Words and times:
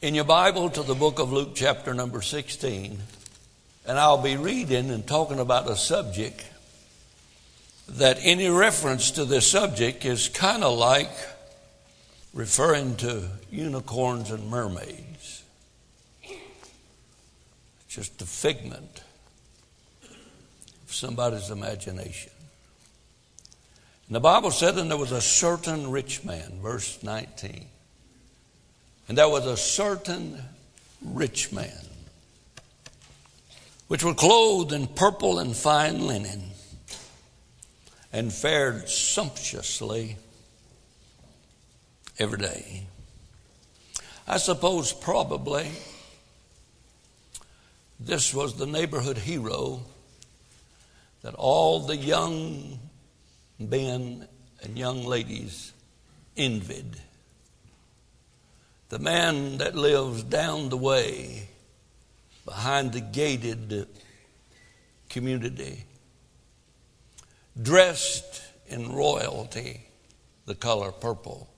in 0.00 0.14
your 0.14 0.24
Bible 0.24 0.70
to 0.70 0.82
the 0.84 0.94
book 0.94 1.18
of 1.18 1.32
Luke, 1.32 1.56
chapter 1.56 1.92
number 1.92 2.22
16, 2.22 2.98
and 3.84 3.98
I'll 3.98 4.22
be 4.22 4.36
reading 4.36 4.90
and 4.90 5.04
talking 5.04 5.40
about 5.40 5.68
a 5.68 5.74
subject 5.74 6.46
that 7.88 8.18
any 8.20 8.48
reference 8.48 9.10
to 9.12 9.24
this 9.24 9.50
subject 9.50 10.04
is 10.04 10.28
kind 10.28 10.62
of 10.62 10.78
like 10.78 11.10
referring 12.32 12.94
to 12.96 13.28
unicorns 13.50 14.30
and 14.30 14.48
mermaids. 14.48 15.42
Just 17.88 18.22
a 18.22 18.26
figment 18.26 19.02
of 20.04 20.94
somebody's 20.94 21.50
imagination. 21.50 22.30
And 24.06 24.14
the 24.14 24.20
Bible 24.20 24.52
said, 24.52 24.78
and 24.78 24.90
there 24.90 24.98
was 24.98 25.10
a 25.10 25.20
certain 25.20 25.90
rich 25.90 26.22
man, 26.22 26.60
verse 26.62 27.02
19. 27.02 27.66
And 29.08 29.16
there 29.16 29.28
was 29.28 29.46
a 29.46 29.56
certain 29.56 30.42
rich 31.02 31.50
man, 31.50 31.86
which 33.88 34.04
were 34.04 34.14
clothed 34.14 34.72
in 34.72 34.86
purple 34.86 35.38
and 35.38 35.56
fine 35.56 36.06
linen, 36.06 36.50
and 38.12 38.32
fared 38.32 38.88
sumptuously 38.88 40.16
every 42.18 42.38
day. 42.38 42.86
I 44.26 44.36
suppose 44.36 44.92
probably 44.92 45.70
this 47.98 48.34
was 48.34 48.56
the 48.56 48.66
neighborhood 48.66 49.16
hero 49.16 49.80
that 51.22 51.34
all 51.34 51.80
the 51.80 51.96
young 51.96 52.78
men 53.58 54.28
and 54.62 54.78
young 54.78 55.04
ladies 55.04 55.72
envied 56.36 56.96
the 58.88 58.98
man 58.98 59.58
that 59.58 59.74
lives 59.74 60.22
down 60.22 60.70
the 60.70 60.76
way 60.76 61.48
behind 62.44 62.92
the 62.92 63.00
gated 63.00 63.86
community, 65.10 65.84
dressed 67.60 68.42
in 68.68 68.92
royalty, 68.92 69.82
the 70.46 70.54
color 70.54 70.90
purple, 70.90 71.48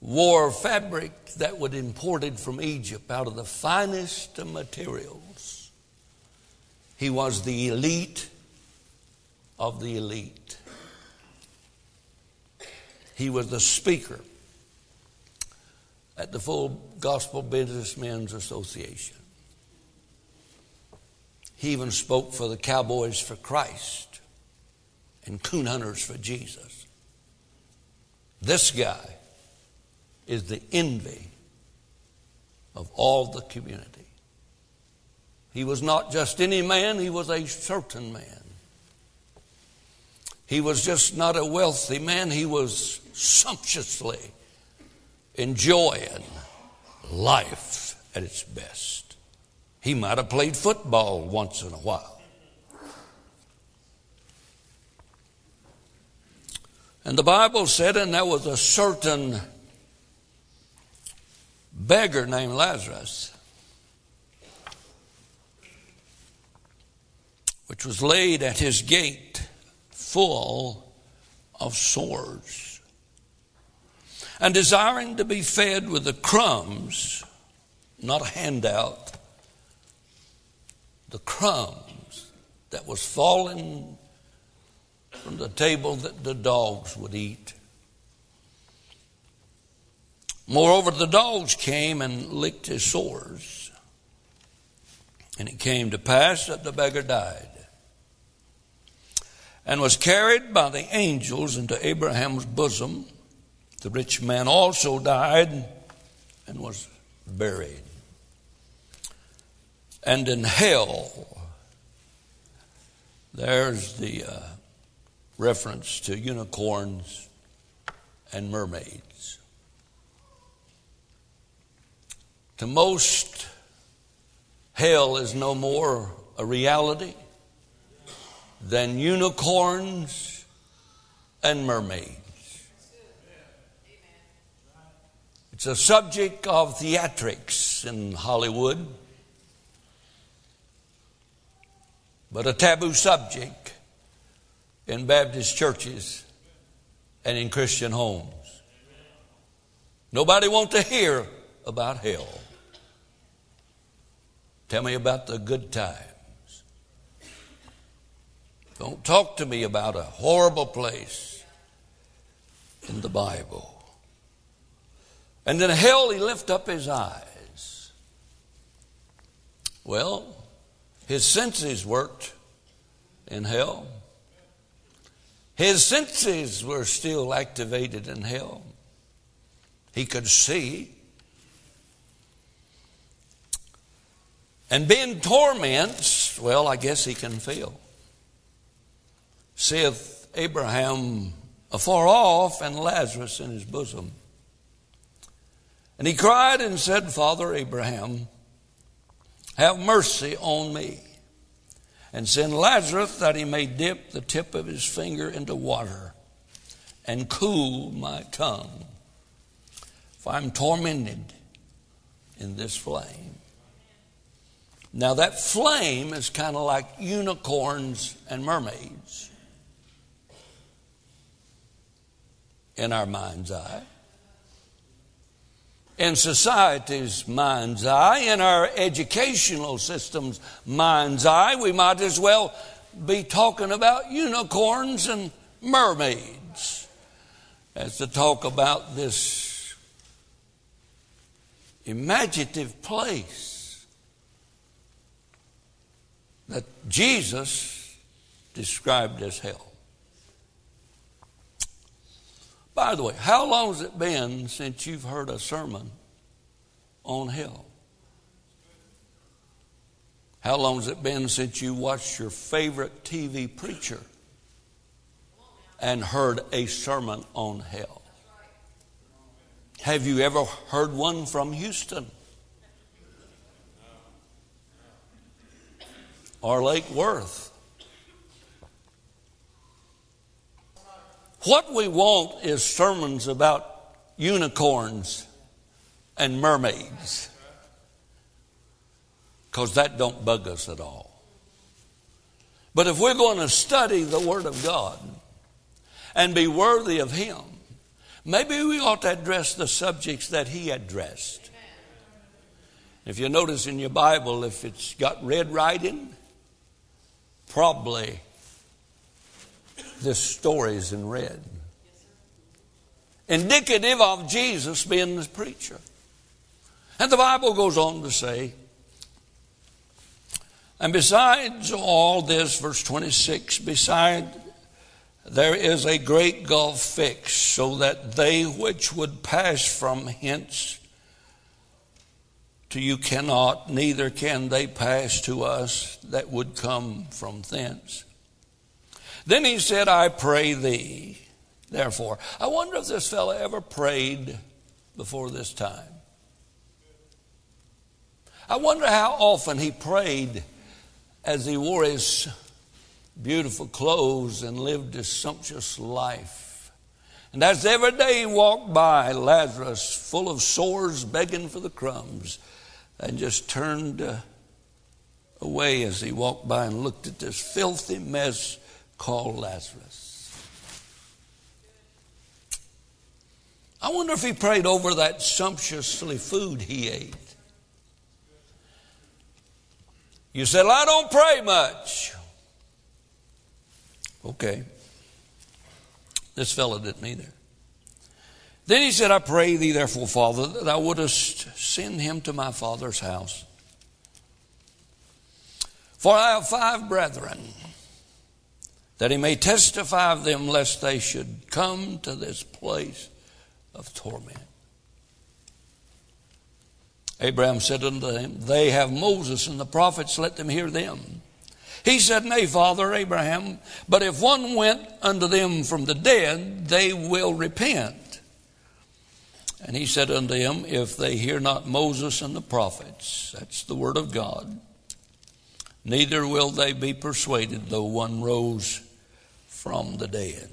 wore 0.00 0.50
fabric 0.50 1.12
that 1.36 1.58
was 1.58 1.72
imported 1.72 2.38
from 2.38 2.60
Egypt 2.60 3.10
out 3.10 3.26
of 3.26 3.36
the 3.36 3.44
finest 3.44 4.44
materials. 4.44 5.70
He 6.98 7.08
was 7.08 7.42
the 7.42 7.68
elite 7.68 8.28
of 9.58 9.80
the 9.80 9.96
elite. 9.96 10.58
He 13.14 13.30
was 13.30 13.48
the 13.48 13.60
speaker 13.60 14.20
at 16.16 16.32
the 16.32 16.38
Full 16.38 16.96
Gospel 17.00 17.42
Businessmen's 17.42 18.32
Association. 18.32 19.16
He 21.56 21.70
even 21.70 21.90
spoke 21.90 22.34
for 22.34 22.48
the 22.48 22.56
Cowboys 22.56 23.18
for 23.18 23.36
Christ 23.36 24.20
and 25.24 25.42
coon 25.42 25.66
hunters 25.66 26.04
for 26.04 26.18
Jesus. 26.18 26.86
This 28.42 28.70
guy 28.70 29.16
is 30.26 30.44
the 30.44 30.60
envy 30.72 31.30
of 32.74 32.90
all 32.94 33.26
the 33.26 33.40
community. 33.42 34.06
He 35.52 35.64
was 35.64 35.82
not 35.82 36.10
just 36.10 36.40
any 36.40 36.62
man, 36.62 36.98
he 36.98 37.10
was 37.10 37.30
a 37.30 37.46
certain 37.46 38.12
man. 38.12 38.42
He 40.46 40.60
was 40.60 40.84
just 40.84 41.16
not 41.16 41.36
a 41.36 41.44
wealthy 41.44 41.98
man, 41.98 42.30
he 42.30 42.44
was 42.44 43.00
sumptuously 43.12 44.18
enjoying 45.34 46.24
life 47.10 47.96
at 48.14 48.22
its 48.22 48.42
best. 48.42 49.16
He 49.80 49.94
might 49.94 50.18
have 50.18 50.30
played 50.30 50.56
football 50.56 51.22
once 51.22 51.62
in 51.62 51.72
a 51.72 51.76
while. 51.76 52.22
And 57.04 57.18
the 57.18 57.22
Bible 57.22 57.66
said, 57.66 57.96
and 57.96 58.14
there 58.14 58.24
was 58.24 58.46
a 58.46 58.56
certain 58.56 59.40
beggar 61.72 62.26
named 62.26 62.54
Lazarus, 62.54 63.36
which 67.66 67.84
was 67.84 68.00
laid 68.00 68.42
at 68.42 68.58
his 68.58 68.80
gate 68.80 69.46
full 69.90 70.94
of 71.60 71.76
sores 71.76 72.63
and 74.40 74.52
desiring 74.54 75.16
to 75.16 75.24
be 75.24 75.42
fed 75.42 75.88
with 75.88 76.04
the 76.04 76.12
crumbs, 76.12 77.24
not 78.00 78.22
a 78.22 78.30
handout, 78.30 79.12
the 81.08 81.18
crumbs 81.18 82.30
that 82.70 82.86
was 82.86 83.06
falling 83.06 83.96
from 85.10 85.36
the 85.36 85.48
table 85.48 85.96
that 85.96 86.24
the 86.24 86.34
dogs 86.34 86.96
would 86.96 87.14
eat. 87.14 87.54
Moreover, 90.46 90.90
the 90.90 91.06
dogs 91.06 91.54
came 91.54 92.02
and 92.02 92.32
licked 92.32 92.66
his 92.66 92.84
sores. 92.84 93.70
And 95.38 95.48
it 95.48 95.58
came 95.58 95.90
to 95.90 95.98
pass 95.98 96.46
that 96.46 96.62
the 96.62 96.72
beggar 96.72 97.02
died 97.02 97.48
and 99.66 99.80
was 99.80 99.96
carried 99.96 100.52
by 100.52 100.68
the 100.68 100.86
angels 100.94 101.56
into 101.56 101.86
Abraham's 101.86 102.44
bosom. 102.44 103.06
The 103.84 103.90
rich 103.90 104.22
man 104.22 104.48
also 104.48 104.98
died 104.98 105.66
and 106.46 106.58
was 106.58 106.88
buried. 107.26 107.82
And 110.02 110.26
in 110.26 110.42
hell, 110.42 111.12
there's 113.34 113.98
the 113.98 114.24
uh, 114.24 114.40
reference 115.36 116.00
to 116.00 116.18
unicorns 116.18 117.28
and 118.32 118.50
mermaids. 118.50 119.38
To 122.56 122.66
most, 122.66 123.46
hell 124.72 125.18
is 125.18 125.34
no 125.34 125.54
more 125.54 126.10
a 126.38 126.46
reality 126.46 127.12
than 128.62 128.98
unicorns 128.98 130.46
and 131.42 131.66
mermaids. 131.66 132.23
It's 135.64 135.80
a 135.80 135.82
subject 135.82 136.46
of 136.46 136.78
theatrics 136.78 137.86
in 137.86 138.12
Hollywood, 138.12 138.86
but 142.30 142.46
a 142.46 142.52
taboo 142.52 142.92
subject 142.92 143.72
in 144.86 145.06
Baptist 145.06 145.56
churches 145.56 146.26
and 147.24 147.38
in 147.38 147.48
Christian 147.48 147.92
homes. 147.92 148.60
Nobody 150.12 150.48
wants 150.48 150.74
to 150.74 150.82
hear 150.82 151.26
about 151.66 151.96
hell. 151.96 152.28
Tell 154.68 154.82
me 154.82 154.92
about 154.92 155.26
the 155.26 155.38
good 155.38 155.72
times. 155.72 156.62
Don't 158.78 159.02
talk 159.02 159.38
to 159.38 159.46
me 159.46 159.62
about 159.62 159.96
a 159.96 160.02
horrible 160.02 160.66
place 160.66 161.42
in 162.86 163.00
the 163.00 163.08
Bible. 163.08 163.73
And 165.46 165.60
in 165.60 165.70
hell, 165.70 166.10
he 166.10 166.18
lift 166.18 166.50
up 166.50 166.66
his 166.66 166.88
eyes. 166.88 167.92
Well, 169.84 170.34
his 171.06 171.26
senses 171.26 171.84
worked 171.84 172.32
in 173.28 173.44
hell. 173.44 173.86
His 175.54 175.84
senses 175.84 176.64
were 176.64 176.84
still 176.84 177.34
activated 177.34 178.08
in 178.08 178.22
hell. 178.22 178.62
He 179.94 180.06
could 180.06 180.26
see. 180.26 180.90
And 184.70 184.88
being 184.88 185.20
torments, 185.20 186.40
well, 186.40 186.66
I 186.66 186.76
guess 186.76 187.04
he 187.04 187.14
can 187.14 187.38
feel. 187.38 187.78
Saith 189.54 190.26
Abraham 190.34 191.32
afar 191.70 192.08
off 192.08 192.60
and 192.60 192.74
Lazarus 192.74 193.38
in 193.38 193.50
his 193.50 193.64
bosom. 193.64 194.10
And 195.98 196.08
he 196.08 196.14
cried 196.14 196.60
and 196.60 196.78
said, 196.78 197.12
Father 197.12 197.54
Abraham, 197.54 198.28
have 199.56 199.78
mercy 199.78 200.36
on 200.40 200.74
me, 200.74 201.00
and 202.12 202.28
send 202.28 202.52
Lazarus 202.52 203.18
that 203.18 203.36
he 203.36 203.44
may 203.44 203.66
dip 203.66 204.10
the 204.10 204.20
tip 204.20 204.54
of 204.54 204.66
his 204.66 204.84
finger 204.84 205.28
into 205.28 205.54
water 205.54 206.14
and 207.04 207.28
cool 207.28 207.92
my 207.92 208.22
tongue, 208.32 208.86
for 210.18 210.32
I'm 210.32 210.50
tormented 210.50 211.32
in 212.38 212.56
this 212.56 212.76
flame. 212.76 213.36
Now, 214.92 215.14
that 215.14 215.40
flame 215.40 216.12
is 216.12 216.30
kind 216.30 216.56
of 216.56 216.62
like 216.62 216.86
unicorns 217.00 218.16
and 218.30 218.44
mermaids 218.44 219.30
in 222.76 222.92
our 222.92 223.06
mind's 223.06 223.50
eye. 223.50 223.82
In 225.98 226.16
society's 226.16 227.28
mind's 227.28 227.86
eye, 227.86 228.18
in 228.20 228.40
our 228.40 228.68
educational 228.76 229.78
system's 229.78 230.40
mind's 230.66 231.24
eye, 231.24 231.54
we 231.56 231.72
might 231.72 232.00
as 232.00 232.18
well 232.18 232.52
be 233.06 233.22
talking 233.22 233.70
about 233.70 234.10
unicorns 234.10 235.08
and 235.08 235.30
mermaids 235.60 236.88
as 237.76 237.98
to 237.98 238.06
talk 238.06 238.44
about 238.44 238.96
this 238.96 239.74
imaginative 241.84 242.80
place 242.82 243.86
that 246.48 246.64
Jesus 246.88 247.96
described 248.54 249.22
as 249.22 249.38
hell. 249.38 249.73
By 252.74 252.96
the 252.96 253.04
way, 253.04 253.14
how 253.16 253.48
long 253.48 253.68
has 253.68 253.82
it 253.82 253.98
been 253.98 254.48
since 254.48 254.86
you've 254.86 255.04
heard 255.04 255.30
a 255.30 255.38
sermon 255.38 255.92
on 257.04 257.28
hell? 257.28 257.66
How 260.40 260.56
long 260.56 260.76
has 260.76 260.88
it 260.88 261.02
been 261.02 261.28
since 261.28 261.62
you 261.62 261.72
watched 261.72 262.18
your 262.18 262.30
favorite 262.30 263.04
TV 263.04 263.54
preacher 263.54 264.00
and 265.80 266.02
heard 266.02 266.40
a 266.52 266.66
sermon 266.66 267.24
on 267.32 267.60
hell? 267.60 268.02
Have 269.82 270.06
you 270.06 270.20
ever 270.20 270.44
heard 270.68 270.92
one 270.92 271.26
from 271.26 271.52
Houston? 271.52 272.10
Or 276.40 276.62
Lake 276.62 276.90
Worth? 276.90 277.53
What 281.44 281.72
we 281.74 281.88
want 281.88 282.44
is 282.44 282.62
sermons 282.62 283.28
about 283.28 283.70
unicorns 284.16 285.26
and 286.16 286.40
mermaids. 286.40 287.28
Because 289.50 289.74
that 289.74 289.98
don't 289.98 290.24
bug 290.24 290.48
us 290.48 290.68
at 290.68 290.80
all. 290.80 291.10
But 292.74 292.86
if 292.86 292.98
we're 292.98 293.14
going 293.14 293.38
to 293.38 293.48
study 293.48 294.02
the 294.02 294.20
Word 294.20 294.46
of 294.46 294.64
God 294.64 294.98
and 296.14 296.34
be 296.34 296.46
worthy 296.46 296.98
of 296.98 297.12
Him, 297.12 297.40
maybe 298.24 298.62
we 298.64 298.80
ought 298.80 299.02
to 299.02 299.12
address 299.12 299.54
the 299.54 299.68
subjects 299.68 300.28
that 300.28 300.48
He 300.48 300.70
addressed. 300.70 301.50
If 303.04 303.18
you 303.18 303.28
notice 303.28 303.66
in 303.66 303.78
your 303.78 303.90
Bible, 303.90 304.44
if 304.44 304.64
it's 304.64 304.94
got 304.94 305.22
red 305.24 305.52
writing, 305.52 306.08
probably 307.48 308.18
this 310.04 310.18
story 310.18 310.76
is 310.76 310.92
in 310.92 311.08
red. 311.08 311.42
Indicative 313.28 314.00
of 314.00 314.28
Jesus 314.28 314.84
being 314.84 315.16
the 315.16 315.26
preacher. 315.26 315.80
And 316.98 317.10
the 317.10 317.16
Bible 317.16 317.54
goes 317.54 317.76
on 317.76 318.02
to 318.02 318.10
say, 318.10 318.52
and 320.78 320.92
besides 320.92 321.72
all 321.72 322.22
this, 322.22 322.60
verse 322.60 322.82
26, 322.82 323.60
beside 323.60 324.28
there 325.24 325.54
is 325.54 325.86
a 325.86 325.96
great 325.96 326.46
gulf 326.46 326.80
fixed, 326.80 327.54
so 327.54 327.76
that 327.76 328.12
they 328.12 328.44
which 328.44 328.92
would 328.92 329.22
pass 329.22 329.64
from 329.64 330.06
hence 330.06 330.78
to 332.70 332.80
you 332.80 332.96
cannot, 332.96 333.70
neither 333.70 334.10
can 334.10 334.48
they 334.48 334.66
pass 334.66 335.20
to 335.22 335.44
us 335.44 335.96
that 336.10 336.28
would 336.28 336.56
come 336.56 337.06
from 337.10 337.42
thence. 337.42 338.04
Then 339.26 339.44
he 339.44 339.58
said, 339.58 339.88
I 339.88 340.08
pray 340.08 340.54
thee, 340.54 341.18
therefore. 341.70 342.18
I 342.40 342.46
wonder 342.48 342.76
if 342.76 342.88
this 342.88 343.08
fellow 343.08 343.32
ever 343.32 343.60
prayed 343.60 344.38
before 344.96 345.30
this 345.30 345.52
time. 345.52 345.88
I 348.48 348.56
wonder 348.56 348.86
how 348.86 349.12
often 349.12 349.58
he 349.58 349.70
prayed 349.70 350.42
as 351.24 351.46
he 351.46 351.56
wore 351.56 351.84
his 351.84 352.28
beautiful 353.20 353.66
clothes 353.66 354.42
and 354.42 354.58
lived 354.58 354.94
his 354.94 355.08
sumptuous 355.08 355.78
life. 355.78 356.70
And 357.32 357.42
as 357.42 357.64
every 357.64 357.92
day 357.92 358.20
he 358.20 358.26
walked 358.26 358.74
by, 358.74 359.12
Lazarus, 359.12 359.96
full 359.96 360.28
of 360.28 360.42
sores, 360.42 361.04
begging 361.04 361.48
for 361.48 361.60
the 361.60 361.70
crumbs, 361.70 362.38
and 363.00 363.18
just 363.18 363.48
turned 363.48 364.06
away 365.40 365.82
as 365.82 366.00
he 366.00 366.12
walked 366.12 366.46
by 366.46 366.66
and 366.66 366.84
looked 366.84 367.06
at 367.06 367.18
this 367.18 367.40
filthy 367.40 367.98
mess 367.98 368.58
called 368.98 369.36
Lazarus. 369.36 370.12
I 373.80 373.90
wonder 373.90 374.14
if 374.14 374.22
he 374.22 374.32
prayed 374.32 374.64
over 374.64 374.94
that 374.94 375.20
sumptuously 375.20 376.16
food 376.16 376.62
he 376.62 376.88
ate. 376.88 377.14
You 380.32 380.46
said, 380.46 380.64
well, 380.64 380.72
I 380.72 380.84
don't 380.84 381.10
pray 381.10 381.40
much. 381.42 382.12
Okay. 384.24 384.64
This 386.34 386.50
fellow 386.52 386.78
didn't 386.78 387.04
either. 387.04 387.28
Then 388.66 388.80
he 388.80 388.90
said, 388.90 389.10
I 389.10 389.18
pray 389.18 389.56
thee, 389.56 389.72
therefore, 389.72 390.08
Father, 390.08 390.46
that 390.46 390.64
thou 390.64 390.80
wouldest 390.80 391.56
send 391.56 392.00
him 392.00 392.22
to 392.22 392.32
my 392.32 392.50
father's 392.50 392.98
house. 392.98 393.44
For 395.98 396.14
I 396.14 396.30
have 396.32 396.48
five 396.48 396.88
brethren 396.88 397.38
that 398.98 399.10
he 399.10 399.16
may 399.16 399.36
testify 399.36 400.12
of 400.12 400.24
them, 400.24 400.48
lest 400.48 400.80
they 400.80 400.98
should 400.98 401.50
come 401.50 401.98
to 402.00 402.14
this 402.14 402.42
place 402.42 403.08
of 403.74 403.92
torment. 403.94 404.38
Abraham 407.20 407.60
said 407.60 407.84
unto 407.84 408.12
them, 408.12 408.36
They 408.40 408.70
have 408.70 408.92
Moses 408.92 409.46
and 409.46 409.58
the 409.58 409.66
prophets, 409.66 410.18
let 410.18 410.36
them 410.36 410.48
hear 410.48 410.70
them. 410.70 411.22
He 411.84 411.98
said, 411.98 412.24
Nay, 412.24 412.46
Father 412.46 412.94
Abraham, 412.94 413.58
but 413.88 414.02
if 414.02 414.20
one 414.20 414.54
went 414.54 414.80
unto 415.02 415.26
them 415.26 415.64
from 415.64 415.84
the 415.84 415.94
dead, 415.94 416.68
they 416.68 416.92
will 416.92 417.34
repent. 417.34 418.20
And 419.64 419.76
he 419.76 419.86
said 419.86 420.10
unto 420.10 420.34
him, 420.34 420.64
If 420.66 420.96
they 420.96 421.16
hear 421.16 421.40
not 421.40 421.66
Moses 421.66 422.22
and 422.22 422.34
the 422.34 422.42
prophets, 422.42 423.34
that's 423.38 423.64
the 423.64 423.74
word 423.74 423.96
of 423.96 424.12
God, 424.12 424.60
neither 425.84 426.26
will 426.26 426.50
they 426.50 426.72
be 426.72 426.94
persuaded, 426.94 427.68
though 427.68 427.84
one 427.84 428.22
rose 428.22 428.80
from 429.46 429.96
the 429.96 430.08
dead. 430.08 430.48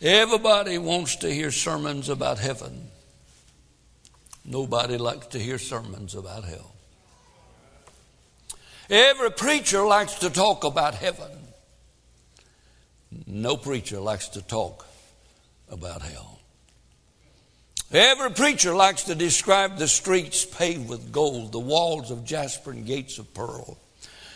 Everybody 0.00 0.78
wants 0.78 1.16
to 1.16 1.32
hear 1.32 1.50
sermons 1.50 2.08
about 2.08 2.38
heaven. 2.38 2.88
Nobody 4.44 4.98
likes 4.98 5.28
to 5.28 5.38
hear 5.38 5.58
sermons 5.58 6.14
about 6.14 6.44
hell. 6.44 6.74
Every 8.88 9.32
preacher 9.32 9.84
likes 9.84 10.14
to 10.20 10.30
talk 10.30 10.62
about 10.64 10.94
heaven. 10.94 11.32
No 13.26 13.56
preacher 13.56 13.98
likes 13.98 14.28
to 14.28 14.42
talk 14.42 14.86
about 15.68 16.02
hell. 16.02 16.35
Every 17.92 18.32
preacher 18.32 18.74
likes 18.74 19.04
to 19.04 19.14
describe 19.14 19.76
the 19.76 19.86
streets 19.86 20.44
paved 20.44 20.88
with 20.88 21.12
gold, 21.12 21.52
the 21.52 21.60
walls 21.60 22.10
of 22.10 22.24
jasper 22.24 22.72
and 22.72 22.84
gates 22.84 23.18
of 23.18 23.32
pearl. 23.32 23.78